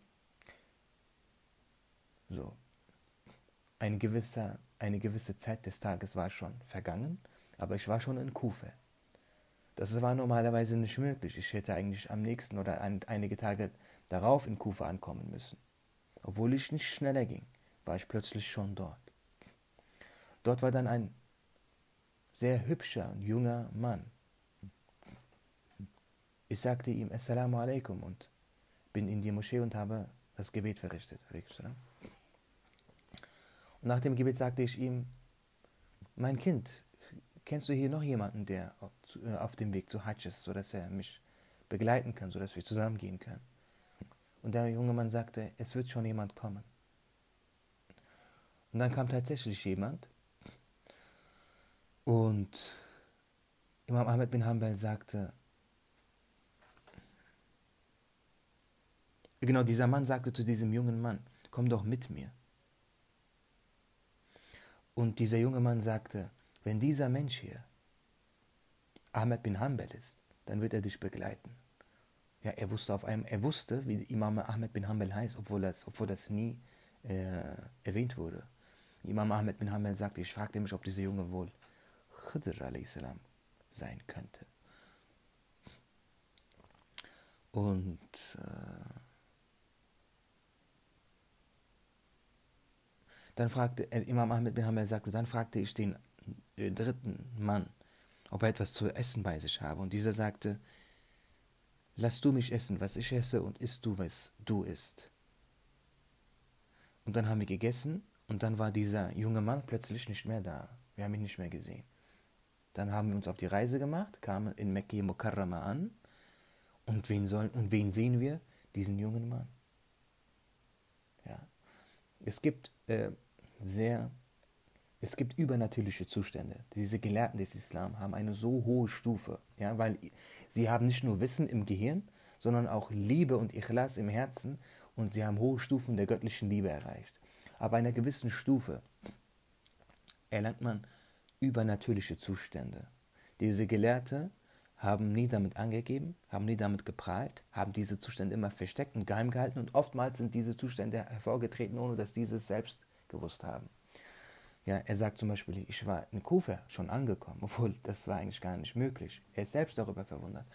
so, 2.28 2.56
eine 3.78 3.98
gewisse, 3.98 4.58
eine 4.78 4.98
gewisse 4.98 5.36
Zeit 5.36 5.66
des 5.66 5.80
Tages 5.80 6.16
war 6.16 6.30
schon 6.30 6.54
vergangen, 6.64 7.20
aber 7.58 7.76
ich 7.76 7.86
war 7.88 8.00
schon 8.00 8.16
in 8.16 8.32
Kufa. 8.32 8.72
Das 9.76 10.00
war 10.00 10.14
normalerweise 10.14 10.76
nicht 10.76 10.96
möglich. 10.96 11.36
Ich 11.36 11.52
hätte 11.52 11.74
eigentlich 11.74 12.10
am 12.10 12.22
nächsten 12.22 12.56
oder 12.58 12.80
ein, 12.80 13.02
einige 13.06 13.36
Tage 13.36 13.70
darauf 14.08 14.46
in 14.46 14.58
Kufa 14.58 14.86
ankommen 14.86 15.30
müssen. 15.30 15.58
Obwohl 16.26 16.54
ich 16.54 16.72
nicht 16.72 16.92
schneller 16.92 17.24
ging, 17.24 17.46
war 17.84 17.94
ich 17.94 18.08
plötzlich 18.08 18.50
schon 18.50 18.74
dort. 18.74 18.98
Dort 20.42 20.60
war 20.60 20.72
dann 20.72 20.88
ein 20.88 21.14
sehr 22.32 22.66
hübscher 22.66 23.10
und 23.12 23.22
junger 23.22 23.70
Mann. 23.72 24.04
Ich 26.48 26.60
sagte 26.60 26.90
ihm 26.90 27.12
Assalamu 27.12 27.58
alaikum 27.58 28.02
und 28.02 28.28
bin 28.92 29.08
in 29.08 29.22
die 29.22 29.30
Moschee 29.30 29.60
und 29.60 29.76
habe 29.76 30.08
das 30.36 30.50
Gebet 30.50 30.80
verrichtet. 30.80 31.20
Und 33.80 33.88
nach 33.88 34.00
dem 34.00 34.16
Gebet 34.16 34.36
sagte 34.36 34.62
ich 34.62 34.80
ihm, 34.80 35.06
mein 36.16 36.38
Kind, 36.38 36.82
kennst 37.44 37.68
du 37.68 37.72
hier 37.72 37.88
noch 37.88 38.02
jemanden, 38.02 38.46
der 38.46 38.74
äh, 39.24 39.36
auf 39.36 39.54
dem 39.54 39.72
Weg 39.72 39.88
zu 39.90 40.04
Hajj 40.04 40.26
ist, 40.26 40.42
sodass 40.42 40.74
er 40.74 40.90
mich 40.90 41.20
begleiten 41.68 42.16
kann, 42.16 42.32
sodass 42.32 42.56
wir 42.56 42.64
zusammen 42.64 42.98
gehen 42.98 43.20
können? 43.20 43.55
Und 44.46 44.52
der 44.52 44.68
junge 44.68 44.92
Mann 44.92 45.10
sagte, 45.10 45.50
es 45.58 45.74
wird 45.74 45.88
schon 45.88 46.04
jemand 46.04 46.36
kommen. 46.36 46.62
Und 48.72 48.78
dann 48.78 48.92
kam 48.92 49.08
tatsächlich 49.08 49.64
jemand 49.64 50.06
und 52.04 52.76
Imam 53.88 54.06
Ahmed 54.06 54.30
bin 54.30 54.46
Hanbal 54.46 54.76
sagte, 54.76 55.32
genau 59.40 59.64
dieser 59.64 59.88
Mann 59.88 60.06
sagte 60.06 60.32
zu 60.32 60.44
diesem 60.44 60.72
jungen 60.72 61.00
Mann, 61.00 61.26
komm 61.50 61.68
doch 61.68 61.82
mit 61.82 62.08
mir. 62.08 62.30
Und 64.94 65.18
dieser 65.18 65.38
junge 65.38 65.58
Mann 65.58 65.80
sagte, 65.80 66.30
wenn 66.62 66.78
dieser 66.78 67.08
Mensch 67.08 67.38
hier 67.38 67.64
Ahmed 69.10 69.42
bin 69.42 69.58
Hanbal 69.58 69.90
ist, 69.90 70.16
dann 70.44 70.60
wird 70.60 70.72
er 70.72 70.82
dich 70.82 71.00
begleiten. 71.00 71.65
Ja, 72.46 72.52
er 72.52 72.70
wusste 72.70 72.94
auf 72.94 73.04
einem, 73.04 73.24
er 73.24 73.42
wusste, 73.42 73.84
wie 73.88 74.04
Imam 74.04 74.38
Ahmed 74.38 74.72
bin 74.72 74.86
Hanbal 74.86 75.12
heißt, 75.12 75.36
obwohl 75.36 75.62
das, 75.62 75.84
obwohl 75.88 76.06
das 76.06 76.30
nie 76.30 76.56
äh, 77.02 77.42
erwähnt 77.82 78.16
wurde. 78.16 78.44
Imam 79.02 79.32
Ahmed 79.32 79.58
bin 79.58 79.72
Hanbal 79.72 79.96
sagte, 79.96 80.20
ich 80.20 80.32
fragte 80.32 80.60
mich, 80.60 80.72
ob 80.72 80.84
dieser 80.84 81.02
Junge 81.02 81.28
wohl 81.32 81.50
Khidr 82.30 82.62
a.s. 82.62 83.00
sein 83.72 84.00
könnte. 84.06 84.46
Und 87.50 87.98
äh, 88.38 89.00
Dann 93.34 93.50
fragte 93.50 93.90
äh, 93.90 94.02
Imam 94.02 94.30
Ahmed 94.30 94.54
bin 94.54 94.64
Hanbal 94.66 94.86
sagte, 94.86 95.10
dann 95.10 95.26
fragte 95.26 95.58
ich 95.58 95.74
den 95.74 95.98
äh, 96.54 96.70
dritten 96.70 97.28
Mann, 97.36 97.68
ob 98.30 98.44
er 98.44 98.50
etwas 98.50 98.72
zu 98.72 98.88
essen 98.94 99.24
bei 99.24 99.40
sich 99.40 99.60
habe. 99.60 99.82
Und 99.82 99.92
dieser 99.92 100.12
sagte, 100.12 100.60
lass 101.96 102.20
du 102.20 102.32
mich 102.32 102.52
essen, 102.52 102.80
was 102.80 102.96
ich 102.96 103.12
esse, 103.12 103.42
und 103.42 103.58
isst 103.58 103.84
du, 103.86 103.98
was 103.98 104.32
du 104.44 104.62
isst. 104.62 105.10
Und 107.04 107.16
dann 107.16 107.28
haben 107.28 107.40
wir 107.40 107.46
gegessen, 107.46 108.02
und 108.28 108.42
dann 108.42 108.58
war 108.58 108.70
dieser 108.70 109.16
junge 109.16 109.40
Mann 109.40 109.64
plötzlich 109.66 110.08
nicht 110.08 110.24
mehr 110.24 110.40
da. 110.40 110.68
Wir 110.96 111.04
haben 111.04 111.14
ihn 111.14 111.22
nicht 111.22 111.38
mehr 111.38 111.48
gesehen. 111.48 111.84
Dann 112.72 112.92
haben 112.92 113.08
wir 113.08 113.16
uns 113.16 113.28
auf 113.28 113.36
die 113.36 113.46
Reise 113.46 113.78
gemacht, 113.78 114.20
kamen 114.20 114.52
in 114.54 114.72
Mekki 114.72 115.02
Mukarrama 115.02 115.62
an, 115.62 115.90
und 116.86 117.08
wen, 117.08 117.26
sollen, 117.26 117.50
und 117.50 117.72
wen 117.72 117.90
sehen 117.90 118.20
wir? 118.20 118.40
Diesen 118.74 118.98
jungen 118.98 119.28
Mann. 119.28 119.48
Ja. 121.24 121.40
Es 122.20 122.40
gibt 122.40 122.70
äh, 122.86 123.10
sehr, 123.60 124.10
es 125.00 125.16
gibt 125.16 125.38
übernatürliche 125.38 126.06
Zustände. 126.06 126.64
Diese 126.74 126.98
Gelehrten 126.98 127.38
des 127.38 127.54
Islam 127.54 127.98
haben 127.98 128.14
eine 128.14 128.34
so 128.34 128.64
hohe 128.64 128.88
Stufe, 128.88 129.40
ja, 129.58 129.76
weil 129.78 129.98
sie 130.48 130.70
haben 130.70 130.86
nicht 130.86 131.04
nur 131.04 131.20
Wissen 131.20 131.48
im 131.48 131.66
Gehirn, 131.66 132.08
sondern 132.38 132.66
auch 132.66 132.90
Liebe 132.90 133.36
und 133.36 133.54
Ikhlas 133.54 133.96
im 133.96 134.08
Herzen 134.08 134.58
und 134.94 135.14
sie 135.14 135.24
haben 135.24 135.38
hohe 135.38 135.58
Stufen 135.58 135.96
der 135.96 136.06
göttlichen 136.06 136.48
Liebe 136.48 136.68
erreicht. 136.68 137.14
Aber 137.58 137.76
einer 137.76 137.92
gewissen 137.92 138.30
Stufe 138.30 138.82
erlangt 140.30 140.60
man 140.60 140.86
übernatürliche 141.40 142.18
Zustände. 142.18 142.86
Diese 143.40 143.66
Gelehrte 143.66 144.30
haben 144.76 145.12
nie 145.12 145.28
damit 145.28 145.56
angegeben, 145.56 146.16
haben 146.28 146.44
nie 146.44 146.56
damit 146.56 146.84
geprahlt, 146.84 147.44
haben 147.50 147.72
diese 147.72 147.98
Zustände 147.98 148.34
immer 148.34 148.50
versteckt 148.50 148.94
und 148.96 149.06
geheim 149.06 149.30
gehalten 149.30 149.58
und 149.58 149.74
oftmals 149.74 150.18
sind 150.18 150.34
diese 150.34 150.56
Zustände 150.56 151.04
hervorgetreten, 151.04 151.78
ohne 151.78 151.96
dass 151.96 152.12
diese 152.12 152.36
es 152.36 152.46
selbst 152.46 152.78
gewusst 153.08 153.42
haben. 153.44 153.68
Ja, 154.66 154.78
er 154.78 154.96
sagt 154.96 155.18
zum 155.18 155.28
Beispiel, 155.28 155.64
ich 155.68 155.86
war 155.86 156.08
in 156.10 156.22
Kufa 156.24 156.60
schon 156.68 156.90
angekommen, 156.90 157.38
obwohl 157.40 157.76
das 157.84 158.06
war 158.08 158.16
eigentlich 158.16 158.40
gar 158.40 158.56
nicht 158.56 158.74
möglich. 158.76 159.22
Er 159.34 159.44
ist 159.44 159.52
selbst 159.52 159.78
darüber 159.78 160.04
verwundert. 160.04 160.46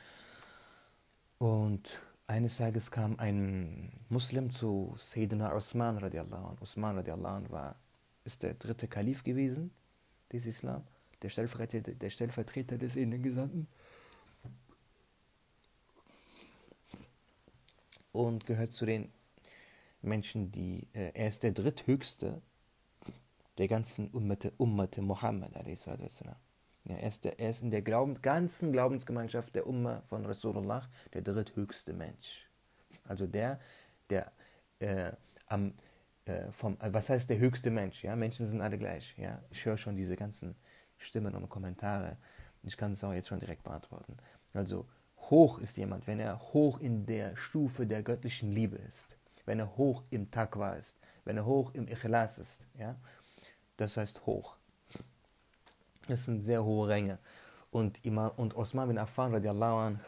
Und 1.40 2.04
eines 2.28 2.58
Tages 2.58 2.92
kam 2.92 3.18
ein 3.20 3.92
Muslim 4.10 4.52
zu 4.52 4.96
Sayyidina 4.98 5.56
Osman 5.56 5.98
radiallahu 5.98 6.50
anh. 6.50 6.58
Osman 6.60 6.98
radiallahu 6.98 7.36
anh 7.36 7.50
war, 7.50 7.76
ist 8.26 8.44
der 8.44 8.54
dritte 8.54 8.88
Kalif 8.88 9.24
gewesen 9.24 9.72
des 10.32 10.46
Islam, 10.46 10.84
der 11.22 11.30
Stellvertreter, 11.30 11.94
der 11.94 12.10
Stellvertreter 12.10 12.78
des 12.78 12.96
Innengesandten. 12.96 13.68
Und 18.12 18.46
gehört 18.46 18.74
zu 18.74 18.86
den 18.86 19.10
Menschen, 20.02 20.52
die, 20.52 20.88
äh, 20.94 21.12
er 21.14 21.30
ist 21.30 21.44
der 21.44 21.52
dritthöchste 21.52 22.42
der 23.58 23.68
ganzen 23.68 24.10
Ummete, 24.10 24.54
Ummete 24.58 25.02
Muhammad, 25.02 25.52
Ja, 25.56 26.96
er, 26.96 27.08
ist 27.08 27.24
der, 27.26 27.40
er 27.40 27.50
ist 27.50 27.62
in 27.62 27.72
der 27.72 27.82
Glauben, 27.82 28.22
ganzen 28.22 28.72
Glaubensgemeinschaft 28.72 29.56
der 29.56 29.68
Umma 29.68 30.02
von 30.08 30.26
Rasulullah 30.26 30.88
der 31.14 31.22
dritthöchste 31.22 31.94
Mensch. 31.94 32.50
Also 33.08 33.28
der, 33.28 33.60
der 34.10 34.32
äh, 34.80 35.12
am, 35.48 35.74
äh, 36.26 36.52
vom, 36.52 36.80
äh, 36.80 36.94
was 36.94 37.10
heißt 37.10 37.30
der 37.30 37.38
höchste 37.38 37.70
Mensch? 37.72 38.04
Ja, 38.04 38.16
Menschen 38.16 38.48
sind 38.48 38.62
alle 38.62 38.78
gleich. 38.78 39.16
Ja, 39.18 39.42
ich 39.50 39.66
höre 39.66 39.78
schon 39.78 39.96
diese 39.96 40.16
ganzen 40.16 40.56
Stimmen 40.98 41.36
und 41.36 41.50
Kommentare. 41.50 42.18
Ich 42.64 42.78
kann 42.78 42.94
es 42.94 43.04
auch 43.04 43.14
jetzt 43.14 43.28
schon 43.28 43.40
direkt 43.40 43.64
beantworten. 43.64 44.18
Also 44.54 44.88
hoch 45.30 45.60
ist 45.60 45.78
jemand, 45.78 46.08
wenn 46.08 46.20
er 46.20 46.40
hoch 46.40 46.80
in 46.80 47.06
der 47.06 47.36
Stufe 47.36 47.86
der 47.86 48.04
göttlichen 48.04 48.52
Liebe 48.52 48.78
ist, 48.78 49.18
wenn 49.46 49.60
er 49.60 49.78
hoch 49.78 50.04
im 50.10 50.30
Taqwa 50.30 50.74
ist, 50.74 50.98
wenn 51.26 51.38
er 51.38 51.46
hoch 51.46 51.74
im 51.74 51.88
Ikhlas 51.88 52.38
ist. 52.38 52.64
Ja, 52.78 52.96
das 53.82 53.98
heißt 53.98 54.26
hoch. 54.26 54.56
Das 56.08 56.26
sind 56.26 56.42
sehr 56.42 56.64
hohe 56.64 56.88
Ränge. 56.88 57.20
Und, 57.72 58.04
Imam, 58.06 58.32
und 58.38 58.56
Osman 58.56 58.88
bin 58.88 58.98
Affan 58.98 59.34
radiallahu 59.34 59.78
an, 59.78 60.00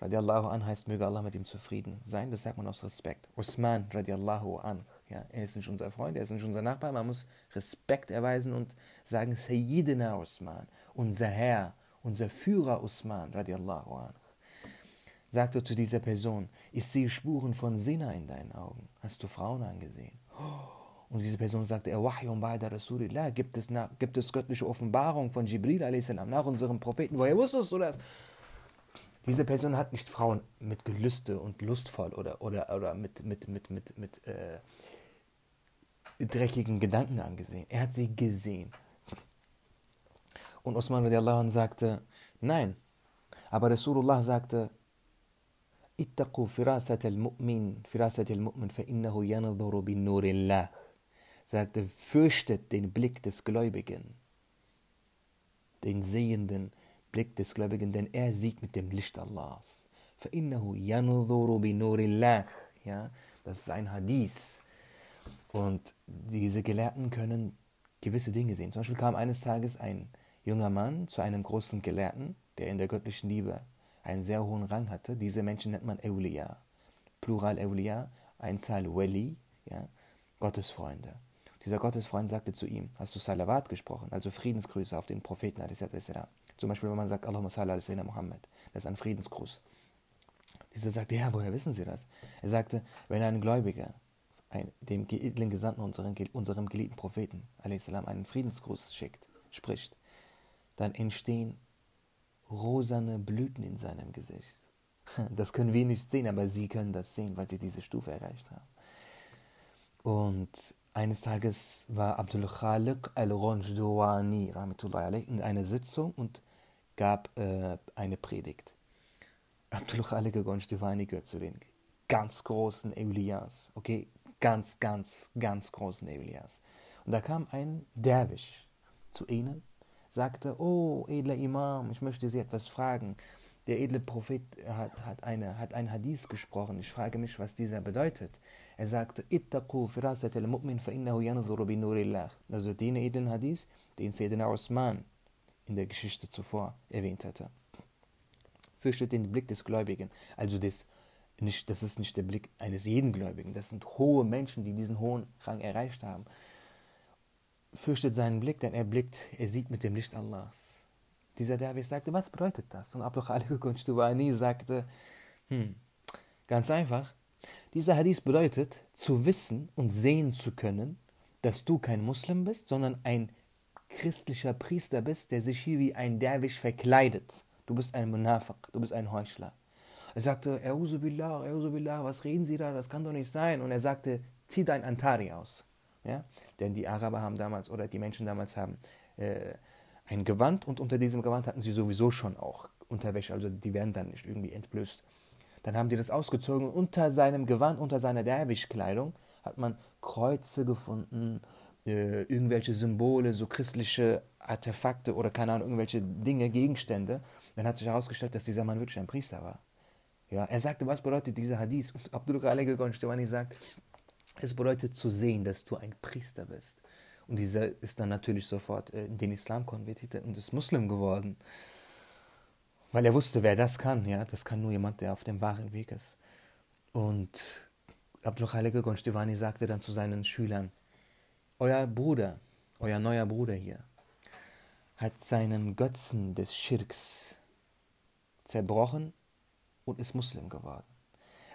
radiallahu 0.00 0.48
an 0.48 0.66
heißt, 0.66 0.88
möge 0.88 1.06
Allah 1.06 1.22
mit 1.22 1.34
ihm 1.34 1.44
zufrieden 1.44 2.00
sein. 2.04 2.30
Das 2.30 2.42
sagt 2.42 2.58
man 2.58 2.66
aus 2.66 2.84
Respekt. 2.84 3.28
Osman 3.36 3.88
radiallahu 3.92 4.56
an. 4.56 4.84
Ja, 5.08 5.24
er 5.30 5.44
ist 5.44 5.56
nicht 5.56 5.68
unser 5.68 5.90
Freund, 5.90 6.16
er 6.16 6.24
ist 6.24 6.30
nicht 6.30 6.44
unser 6.44 6.62
Nachbar. 6.62 6.92
Man 6.92 7.06
muss 7.06 7.26
Respekt 7.54 8.10
erweisen 8.10 8.52
und 8.52 8.74
sagen, 9.04 9.34
Sayyidina 9.34 10.16
Osman, 10.16 10.66
unser 10.94 11.28
Herr, 11.28 11.74
unser 12.02 12.28
Führer 12.28 12.82
Osman 12.82 13.32
radiallahu 13.32 13.94
an. 13.94 14.14
Sagte 15.30 15.62
zu 15.62 15.74
dieser 15.74 16.00
Person, 16.00 16.48
ich 16.72 16.84
sehe 16.86 17.08
Spuren 17.08 17.54
von 17.54 17.78
Sina 17.78 18.12
in 18.12 18.26
deinen 18.26 18.52
Augen. 18.52 18.88
Hast 19.00 19.22
du 19.22 19.28
Frauen 19.28 19.62
angesehen? 19.62 20.18
Oh, 20.38 20.75
und 21.09 21.19
diese 21.21 21.37
Person 21.37 21.65
sagte, 21.65 21.91
er 21.91 22.01
Wahyum 22.01 22.41
ba'da 22.41 22.71
Rasulillah, 22.71 23.31
gibt 23.31 23.57
es, 23.57 23.69
nach, 23.69 23.89
gibt 23.99 24.17
es 24.17 24.31
göttliche 24.31 24.65
Offenbarung 24.65 25.29
von 25.29 25.45
Jibril 25.45 25.83
a.s. 25.83 26.09
nach 26.09 26.45
unserem 26.45 26.79
Propheten. 26.79 27.17
Woher 27.17 27.35
wusstest 27.35 27.71
du 27.71 27.79
das? 27.79 27.99
Diese 29.25 29.43
Person 29.43 29.75
hat 29.75 29.91
nicht 29.91 30.07
Frauen 30.07 30.39
mit 30.59 30.85
Gelüste 30.85 31.37
und 31.39 31.61
lustvoll 31.61 32.13
oder, 32.13 32.41
oder, 32.41 32.73
oder 32.73 32.93
mit, 32.93 33.23
mit, 33.25 33.47
mit, 33.49 33.69
mit, 33.69 33.97
mit 33.97 34.25
äh, 34.25 34.59
dreckigen 36.25 36.79
Gedanken 36.79 37.19
angesehen. 37.19 37.65
Er 37.67 37.81
hat 37.81 37.93
sie 37.93 38.15
gesehen. 38.15 38.71
Und 40.63 40.77
Osman 40.77 41.03
radiallahu 41.03 41.49
sagte, 41.49 42.01
nein. 42.39 42.75
Aber 43.49 43.69
Rasulullah 43.69 44.23
sagte, 44.23 44.69
اتقوا 45.99 46.47
فراسة 46.47 46.99
المؤمن 47.05 47.75
فراسة 47.85 48.25
المؤمن 48.29 48.67
فإنه 48.67 49.25
ينظر 49.25 49.79
بنور 49.79 50.23
الله 50.23 50.69
sagte, 51.46 51.86
fürchtet 51.86 52.72
den 52.72 52.92
Blick 52.92 53.22
des 53.22 53.44
Gläubigen, 53.44 54.14
den 55.84 56.02
sehenden 56.02 56.72
Blick 57.12 57.36
des 57.36 57.54
Gläubigen, 57.54 57.92
denn 57.92 58.12
er 58.12 58.32
sieht 58.32 58.62
mit 58.62 58.76
dem 58.76 58.90
Licht 58.90 59.18
Allahs. 59.18 59.84
Ja, 62.84 63.10
das 63.44 63.58
ist 63.60 63.70
ein 63.70 63.92
Hadith. 63.92 64.62
Und 65.52 65.94
diese 66.06 66.62
Gelehrten 66.62 67.10
können 67.10 67.56
gewisse 68.00 68.32
Dinge 68.32 68.54
sehen. 68.54 68.72
Zum 68.72 68.80
Beispiel 68.80 68.96
kam 68.96 69.14
eines 69.14 69.40
Tages 69.40 69.76
ein 69.78 70.08
junger 70.44 70.70
Mann 70.70 71.08
zu 71.08 71.22
einem 71.22 71.42
großen 71.42 71.82
Gelehrten, 71.82 72.36
der 72.58 72.68
in 72.68 72.78
der 72.78 72.88
göttlichen 72.88 73.28
Liebe 73.28 73.60
einen 74.02 74.24
sehr 74.24 74.44
hohen 74.44 74.64
Rang 74.64 74.90
hatte. 74.90 75.16
Diese 75.16 75.42
Menschen 75.42 75.72
nennt 75.72 75.84
man 75.84 75.98
Eulia. 76.02 76.56
Plural 77.20 77.58
Eulia, 77.58 78.10
Einzahl 78.38 78.94
Weli, 78.94 79.36
ja, 79.64 79.88
Gottesfreunde. 80.38 81.14
Dieser 81.66 81.78
Gottesfreund 81.78 82.30
sagte 82.30 82.52
zu 82.52 82.64
ihm, 82.64 82.90
hast 82.94 83.16
du 83.16 83.18
Salawat 83.18 83.68
gesprochen, 83.68 84.06
also 84.12 84.30
Friedensgrüße 84.30 84.96
auf 84.96 85.04
den 85.04 85.20
Propheten, 85.20 85.60
zum 86.56 86.68
Beispiel 86.68 86.88
wenn 86.88 86.96
man 86.96 87.08
sagt, 87.08 87.26
Allahumma 87.26 87.50
salli 87.50 87.72
ala 87.72 88.04
Muhammad, 88.04 88.48
das 88.72 88.84
ist 88.84 88.86
ein 88.86 88.94
Friedensgruß. 88.94 89.60
Dieser 90.72 90.92
sagte, 90.92 91.16
ja, 91.16 91.32
woher 91.32 91.52
wissen 91.52 91.74
Sie 91.74 91.84
das? 91.84 92.06
Er 92.40 92.50
sagte, 92.50 92.82
wenn 93.08 93.20
ein 93.20 93.40
Gläubiger 93.40 93.94
ein, 94.48 94.70
dem 94.80 95.08
edlen 95.10 95.50
Gesandten, 95.50 95.82
unseren, 95.82 96.14
unserem 96.32 96.68
geliebten 96.68 96.94
Propheten, 96.94 97.42
salam, 97.78 98.06
einen 98.06 98.24
Friedensgruß 98.24 98.94
schickt, 98.94 99.28
spricht, 99.50 99.96
dann 100.76 100.94
entstehen 100.94 101.58
rosane 102.48 103.18
Blüten 103.18 103.64
in 103.64 103.76
seinem 103.76 104.12
Gesicht. 104.12 104.60
Das 105.30 105.52
können 105.52 105.72
wir 105.72 105.84
nicht 105.84 106.10
sehen, 106.10 106.28
aber 106.28 106.48
Sie 106.48 106.68
können 106.68 106.92
das 106.92 107.16
sehen, 107.16 107.36
weil 107.36 107.48
Sie 107.50 107.58
diese 107.58 107.82
Stufe 107.82 108.12
erreicht 108.12 108.48
haben. 108.52 108.68
Und 110.04 110.74
eines 110.96 111.20
Tages 111.20 111.84
war 111.88 112.18
Abdul 112.18 112.46
Khaliq 112.46 113.10
al-Ronjdouani 113.14 114.54
in 115.28 115.42
einer 115.42 115.64
Sitzung 115.66 116.12
und 116.16 116.40
gab 116.96 117.28
äh, 117.38 117.76
eine 117.94 118.16
Predigt. 118.16 118.74
Abdul 119.68 120.02
Khaliq 120.02 120.34
al-Ronjdouani 120.36 121.04
gehört 121.04 121.26
zu 121.26 121.38
den 121.38 121.60
ganz 122.08 122.42
großen 122.42 122.94
Euliyas, 122.96 123.70
okay? 123.74 124.08
Ganz, 124.40 124.80
ganz, 124.80 125.30
ganz 125.38 125.70
großen 125.70 126.08
Euliyas. 126.08 126.62
Und 127.04 127.12
da 127.12 127.20
kam 127.20 127.46
ein 127.50 127.84
Derwisch 127.94 128.66
zu 129.12 129.26
ihnen, 129.26 129.62
sagte, 130.08 130.58
oh, 130.58 131.04
edler 131.08 131.34
Imam, 131.34 131.90
ich 131.90 132.00
möchte 132.00 132.30
Sie 132.30 132.38
etwas 132.38 132.68
fragen. 132.68 133.18
Der 133.66 133.80
edle 133.80 133.98
Prophet 133.98 134.42
hat, 134.68 135.04
hat, 135.04 135.24
eine, 135.24 135.58
hat 135.58 135.74
ein 135.74 135.90
Hadith 135.90 136.28
gesprochen. 136.28 136.78
Ich 136.78 136.90
frage 136.90 137.18
mich, 137.18 137.38
was 137.38 137.54
dieser 137.54 137.80
bedeutet. 137.80 138.38
Er 138.76 138.86
sagte, 138.86 139.24
Ittaqu 139.28 139.88
firasat 139.88 140.36
al-mu'min 140.36 140.78
fa 140.78 140.92
innahu 140.92 141.20
yanzuru 141.20 141.64
bi 141.64 141.76
nurillah. 141.76 142.30
Also 142.48 142.74
den 142.74 142.96
edlen 142.96 143.28
Hadith, 143.28 143.66
den 143.98 144.12
Sayyidina 144.12 144.46
Osman 144.46 145.04
in 145.66 145.74
der 145.74 145.86
Geschichte 145.86 146.30
zuvor 146.30 146.78
erwähnt 146.90 147.24
hatte. 147.24 147.50
Fürchtet 148.78 149.10
den 149.10 149.32
Blick 149.32 149.48
des 149.48 149.64
Gläubigen. 149.64 150.10
Also 150.36 150.58
des, 150.58 150.86
nicht, 151.40 151.68
das 151.68 151.82
ist 151.82 151.98
nicht 151.98 152.16
der 152.16 152.22
Blick 152.22 152.50
eines 152.58 152.84
jeden 152.84 153.12
Gläubigen. 153.12 153.52
Das 153.52 153.70
sind 153.70 153.84
hohe 153.98 154.24
Menschen, 154.24 154.62
die 154.62 154.74
diesen 154.74 155.00
hohen 155.00 155.26
Rang 155.40 155.60
erreicht 155.60 156.04
haben. 156.04 156.24
Fürchtet 157.74 158.14
seinen 158.14 158.38
Blick, 158.38 158.60
denn 158.60 158.74
er 158.74 158.84
blickt, 158.84 159.16
er 159.36 159.48
sieht 159.48 159.70
mit 159.70 159.82
dem 159.82 159.96
Licht 159.96 160.14
Allahs. 160.14 160.75
Dieser 161.38 161.56
Derwisch 161.56 161.86
sagte, 161.86 162.12
was 162.12 162.30
bedeutet 162.30 162.66
das? 162.70 162.94
Und 162.94 163.02
Abdul 163.02 163.22
Khalik 163.22 163.60
Kunstubani 163.60 164.32
sagte, 164.36 164.84
hm, 165.48 165.74
ganz 166.46 166.70
einfach, 166.70 167.14
dieser 167.74 167.96
Hadith 167.96 168.22
bedeutet, 168.22 168.82
zu 168.92 169.26
wissen 169.26 169.68
und 169.76 169.90
sehen 169.90 170.32
zu 170.32 170.52
können, 170.52 170.98
dass 171.42 171.64
du 171.64 171.78
kein 171.78 172.02
Muslim 172.02 172.44
bist, 172.44 172.68
sondern 172.68 172.98
ein 173.04 173.30
christlicher 173.88 174.52
Priester 174.52 175.02
bist, 175.02 175.30
der 175.30 175.42
sich 175.42 175.60
hier 175.60 175.78
wie 175.78 175.94
ein 175.94 176.18
Derwisch 176.18 176.58
verkleidet. 176.58 177.44
Du 177.66 177.74
bist 177.74 177.94
ein 177.94 178.10
Munafaq, 178.10 178.72
du 178.72 178.80
bist 178.80 178.92
ein 178.92 179.12
Heuchler. 179.12 179.52
Er 180.14 180.22
sagte, 180.22 180.60
Billah, 181.00 181.40
Billah, 181.40 182.02
was 182.02 182.24
reden 182.24 182.46
Sie 182.46 182.56
da, 182.56 182.72
das 182.72 182.88
kann 182.88 183.04
doch 183.04 183.12
nicht 183.12 183.30
sein. 183.30 183.60
Und 183.60 183.70
er 183.70 183.80
sagte, 183.80 184.20
zieh 184.48 184.64
dein 184.64 184.82
Antari 184.82 185.30
aus. 185.30 185.64
Ja? 186.04 186.24
Denn 186.58 186.72
die 186.72 186.88
Araber 186.88 187.20
haben 187.20 187.36
damals, 187.36 187.68
oder 187.68 187.86
die 187.86 187.98
Menschen 187.98 188.24
damals 188.24 188.56
haben 188.56 188.78
äh, 189.18 189.54
ein 190.06 190.24
Gewand 190.24 190.66
und 190.66 190.80
unter 190.80 190.98
diesem 190.98 191.22
Gewand 191.22 191.46
hatten 191.46 191.60
sie 191.60 191.72
sowieso 191.72 192.10
schon 192.10 192.36
auch 192.36 192.68
Unterwäsche, 192.88 193.32
also 193.32 193.48
die 193.48 193.74
werden 193.74 193.92
dann 193.92 194.08
nicht 194.08 194.26
irgendwie 194.26 194.52
entblößt. 194.52 195.02
Dann 195.64 195.76
haben 195.76 195.88
die 195.88 195.96
das 195.96 196.10
ausgezogen 196.10 196.68
und 196.68 196.74
unter 196.74 197.10
seinem 197.10 197.46
Gewand, 197.46 197.80
unter 197.80 197.98
seiner 197.98 198.22
Derwischkleidung 198.22 199.14
hat 199.42 199.58
man 199.58 199.76
Kreuze 200.00 200.64
gefunden, 200.64 201.40
äh, 201.86 202.22
irgendwelche 202.22 202.74
Symbole, 202.74 203.32
so 203.32 203.46
christliche 203.46 204.22
Artefakte 204.38 205.14
oder 205.14 205.30
keine 205.30 205.52
Ahnung, 205.52 205.68
irgendwelche 205.68 206.00
Dinge, 206.02 206.50
Gegenstände. 206.50 207.20
Dann 207.56 207.66
hat 207.66 207.76
sich 207.76 207.86
herausgestellt, 207.86 208.34
dass 208.34 208.44
dieser 208.44 208.64
Mann 208.64 208.78
wirklich 208.78 208.98
ein 208.98 209.06
Priester 209.06 209.42
war. 209.42 209.60
Ja, 210.30 210.44
er 210.44 210.60
sagte, 210.60 210.86
was 210.86 211.02
bedeutet 211.02 211.38
dieser 211.38 211.58
Hadith? 211.58 211.92
Und 211.92 212.12
Abdul 212.12 212.40
Khalil 212.40 212.76
Gonstewani 212.76 213.26
sagt, 213.26 213.56
es 214.40 214.54
bedeutet 214.54 214.94
zu 214.94 215.08
sehen, 215.08 215.44
dass 215.44 215.64
du 215.64 215.76
ein 215.76 215.94
Priester 216.02 216.44
bist. 216.44 216.76
Und 217.28 217.36
dieser 217.36 217.82
ist 217.82 217.98
dann 217.98 218.08
natürlich 218.08 218.46
sofort 218.46 218.92
äh, 218.94 219.06
in 219.06 219.18
den 219.18 219.32
Islam 219.32 219.66
konvertiert 219.66 220.14
und 220.24 220.36
ist 220.36 220.52
Muslim 220.52 220.88
geworden. 220.88 221.36
Weil 222.92 223.04
er 223.04 223.14
wusste, 223.14 223.42
wer 223.42 223.56
das 223.56 223.78
kann. 223.78 224.08
Ja? 224.08 224.24
Das 224.24 224.44
kann 224.44 224.62
nur 224.62 224.70
jemand, 224.70 225.00
der 225.00 225.12
auf 225.12 225.24
dem 225.24 225.40
wahren 225.40 225.72
Weg 225.72 225.90
ist. 225.92 226.16
Und 226.92 227.30
Abdul 228.22 228.46
Khalik 228.46 228.80
Gonstevani 228.82 229.34
sagte 229.34 229.66
dann 229.66 229.80
zu 229.80 229.92
seinen 229.92 230.24
Schülern, 230.24 230.70
euer 231.58 231.86
Bruder, 231.86 232.38
euer 232.78 232.98
neuer 232.98 233.26
Bruder 233.26 233.54
hier, 233.54 233.80
hat 234.96 235.22
seinen 235.22 235.76
Götzen 235.76 236.34
des 236.34 236.56
Schirks 236.56 237.36
zerbrochen 238.44 239.12
und 239.84 239.98
ist 240.00 240.14
Muslim 240.14 240.48
geworden. 240.48 240.86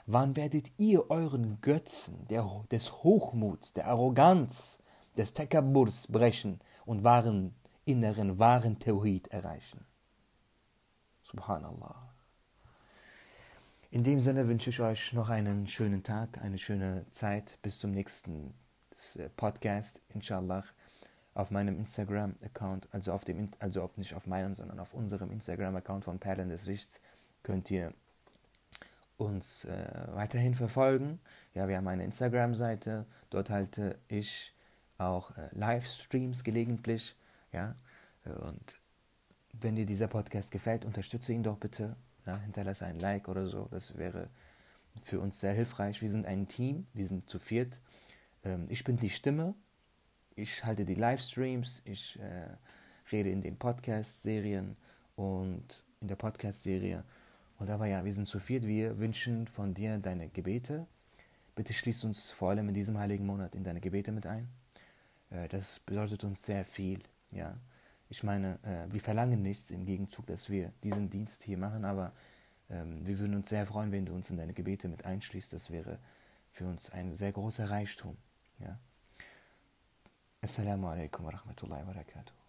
Wann 0.05 0.35
werdet 0.35 0.71
ihr 0.77 1.09
euren 1.09 1.59
Götzen 1.61 2.27
der, 2.27 2.47
des 2.71 3.03
Hochmuts, 3.03 3.73
der 3.73 3.87
Arroganz 3.87 4.80
des 5.21 5.33
Tekabburs 5.33 6.07
brechen 6.07 6.59
und 6.85 7.03
wahren 7.03 7.53
inneren, 7.85 8.39
wahren 8.39 8.79
Tawhid 8.79 9.27
erreichen. 9.27 9.85
Subhanallah. 11.21 12.09
In 13.91 14.03
dem 14.03 14.19
Sinne 14.19 14.47
wünsche 14.47 14.71
ich 14.71 14.79
euch 14.79 15.13
noch 15.13 15.29
einen 15.29 15.67
schönen 15.67 16.01
Tag, 16.01 16.41
eine 16.41 16.57
schöne 16.57 17.05
Zeit. 17.11 17.59
Bis 17.61 17.79
zum 17.79 17.91
nächsten 17.91 18.55
äh, 19.15 19.29
Podcast, 19.29 20.01
inshallah. 20.09 20.63
auf 21.35 21.51
meinem 21.51 21.77
Instagram-Account, 21.77 22.89
also 22.91 23.13
auf 23.13 23.23
dem, 23.23 23.51
also 23.59 23.83
auf, 23.83 23.97
nicht 23.97 24.15
auf 24.15 24.25
meinem, 24.25 24.55
sondern 24.55 24.79
auf 24.79 24.93
unserem 24.93 25.31
Instagram-Account 25.31 26.03
von 26.03 26.17
Perlen 26.19 26.49
des 26.49 26.65
Lichts, 26.65 26.99
könnt 27.43 27.69
ihr 27.69 27.93
uns 29.17 29.65
äh, 29.65 30.07
weiterhin 30.13 30.55
verfolgen. 30.55 31.19
Ja, 31.53 31.67
wir 31.67 31.77
haben 31.77 31.87
eine 31.87 32.05
Instagram-Seite, 32.05 33.05
dort 33.29 33.51
halte 33.51 33.99
ich 34.07 34.53
auch 35.01 35.35
äh, 35.37 35.49
Livestreams 35.53 36.43
gelegentlich. 36.43 37.15
Ja, 37.51 37.75
und 38.23 38.79
wenn 39.53 39.75
dir 39.75 39.85
dieser 39.85 40.07
Podcast 40.07 40.51
gefällt, 40.51 40.85
unterstütze 40.85 41.33
ihn 41.33 41.43
doch 41.43 41.57
bitte. 41.57 41.95
Ja, 42.25 42.37
hinterlasse 42.37 42.85
ein 42.85 42.99
Like 42.99 43.27
oder 43.27 43.47
so, 43.47 43.67
das 43.71 43.97
wäre 43.97 44.29
für 45.01 45.19
uns 45.19 45.39
sehr 45.39 45.53
hilfreich. 45.53 46.01
Wir 46.01 46.09
sind 46.09 46.25
ein 46.25 46.47
Team, 46.47 46.85
wir 46.93 47.05
sind 47.05 47.29
zu 47.29 47.39
viert. 47.39 47.79
Ähm, 48.43 48.67
ich 48.69 48.83
bin 48.83 48.97
die 48.97 49.09
Stimme, 49.09 49.55
ich 50.35 50.63
halte 50.63 50.85
die 50.85 50.95
Livestreams, 50.95 51.81
ich 51.85 52.19
äh, 52.19 52.47
rede 53.11 53.29
in 53.29 53.41
den 53.41 53.57
Podcast-Serien 53.57 54.77
und 55.15 55.83
in 55.99 56.07
der 56.07 56.15
Podcast-Serie. 56.15 57.03
Und 57.57 57.69
aber 57.69 57.87
ja, 57.87 58.05
wir 58.05 58.13
sind 58.13 58.27
zu 58.27 58.39
viert, 58.39 58.65
wir 58.65 58.99
wünschen 58.99 59.47
von 59.47 59.73
dir 59.73 59.97
deine 59.97 60.29
Gebete. 60.29 60.87
Bitte 61.55 61.73
schließ 61.73 62.03
uns 62.05 62.31
vor 62.31 62.49
allem 62.49 62.69
in 62.69 62.73
diesem 62.73 62.97
heiligen 62.97 63.25
Monat 63.25 63.55
in 63.55 63.63
deine 63.63 63.81
Gebete 63.81 64.11
mit 64.11 64.25
ein. 64.25 64.47
Äh, 65.31 65.47
das 65.47 65.79
bedeutet 65.79 66.23
uns 66.23 66.45
sehr 66.45 66.65
viel, 66.65 66.99
ja. 67.31 67.57
Ich 68.09 68.23
meine, 68.23 68.59
äh, 68.63 68.91
wir 68.91 68.99
verlangen 68.99 69.41
nichts 69.41 69.71
im 69.71 69.85
Gegenzug, 69.85 70.27
dass 70.27 70.49
wir 70.49 70.73
diesen 70.83 71.09
Dienst 71.09 71.43
hier 71.43 71.57
machen, 71.57 71.85
aber 71.85 72.11
ähm, 72.69 73.05
wir 73.05 73.17
würden 73.19 73.35
uns 73.35 73.49
sehr 73.49 73.65
freuen, 73.65 73.91
wenn 73.93 74.05
du 74.05 74.13
uns 74.13 74.29
in 74.29 74.37
deine 74.37 74.53
Gebete 74.53 74.89
mit 74.89 75.05
einschließt. 75.05 75.53
Das 75.53 75.71
wäre 75.71 75.97
für 76.49 76.67
uns 76.67 76.89
ein 76.89 77.15
sehr 77.15 77.31
großer 77.31 77.69
Reichtum. 77.69 78.17
Ja. 78.59 78.77
Assalamu 80.41 80.87
alaikum 80.87 81.25
wa 81.25 81.29
rahmatullahi 81.29 81.87
wa 81.87 81.93
barakatuh. 81.93 82.40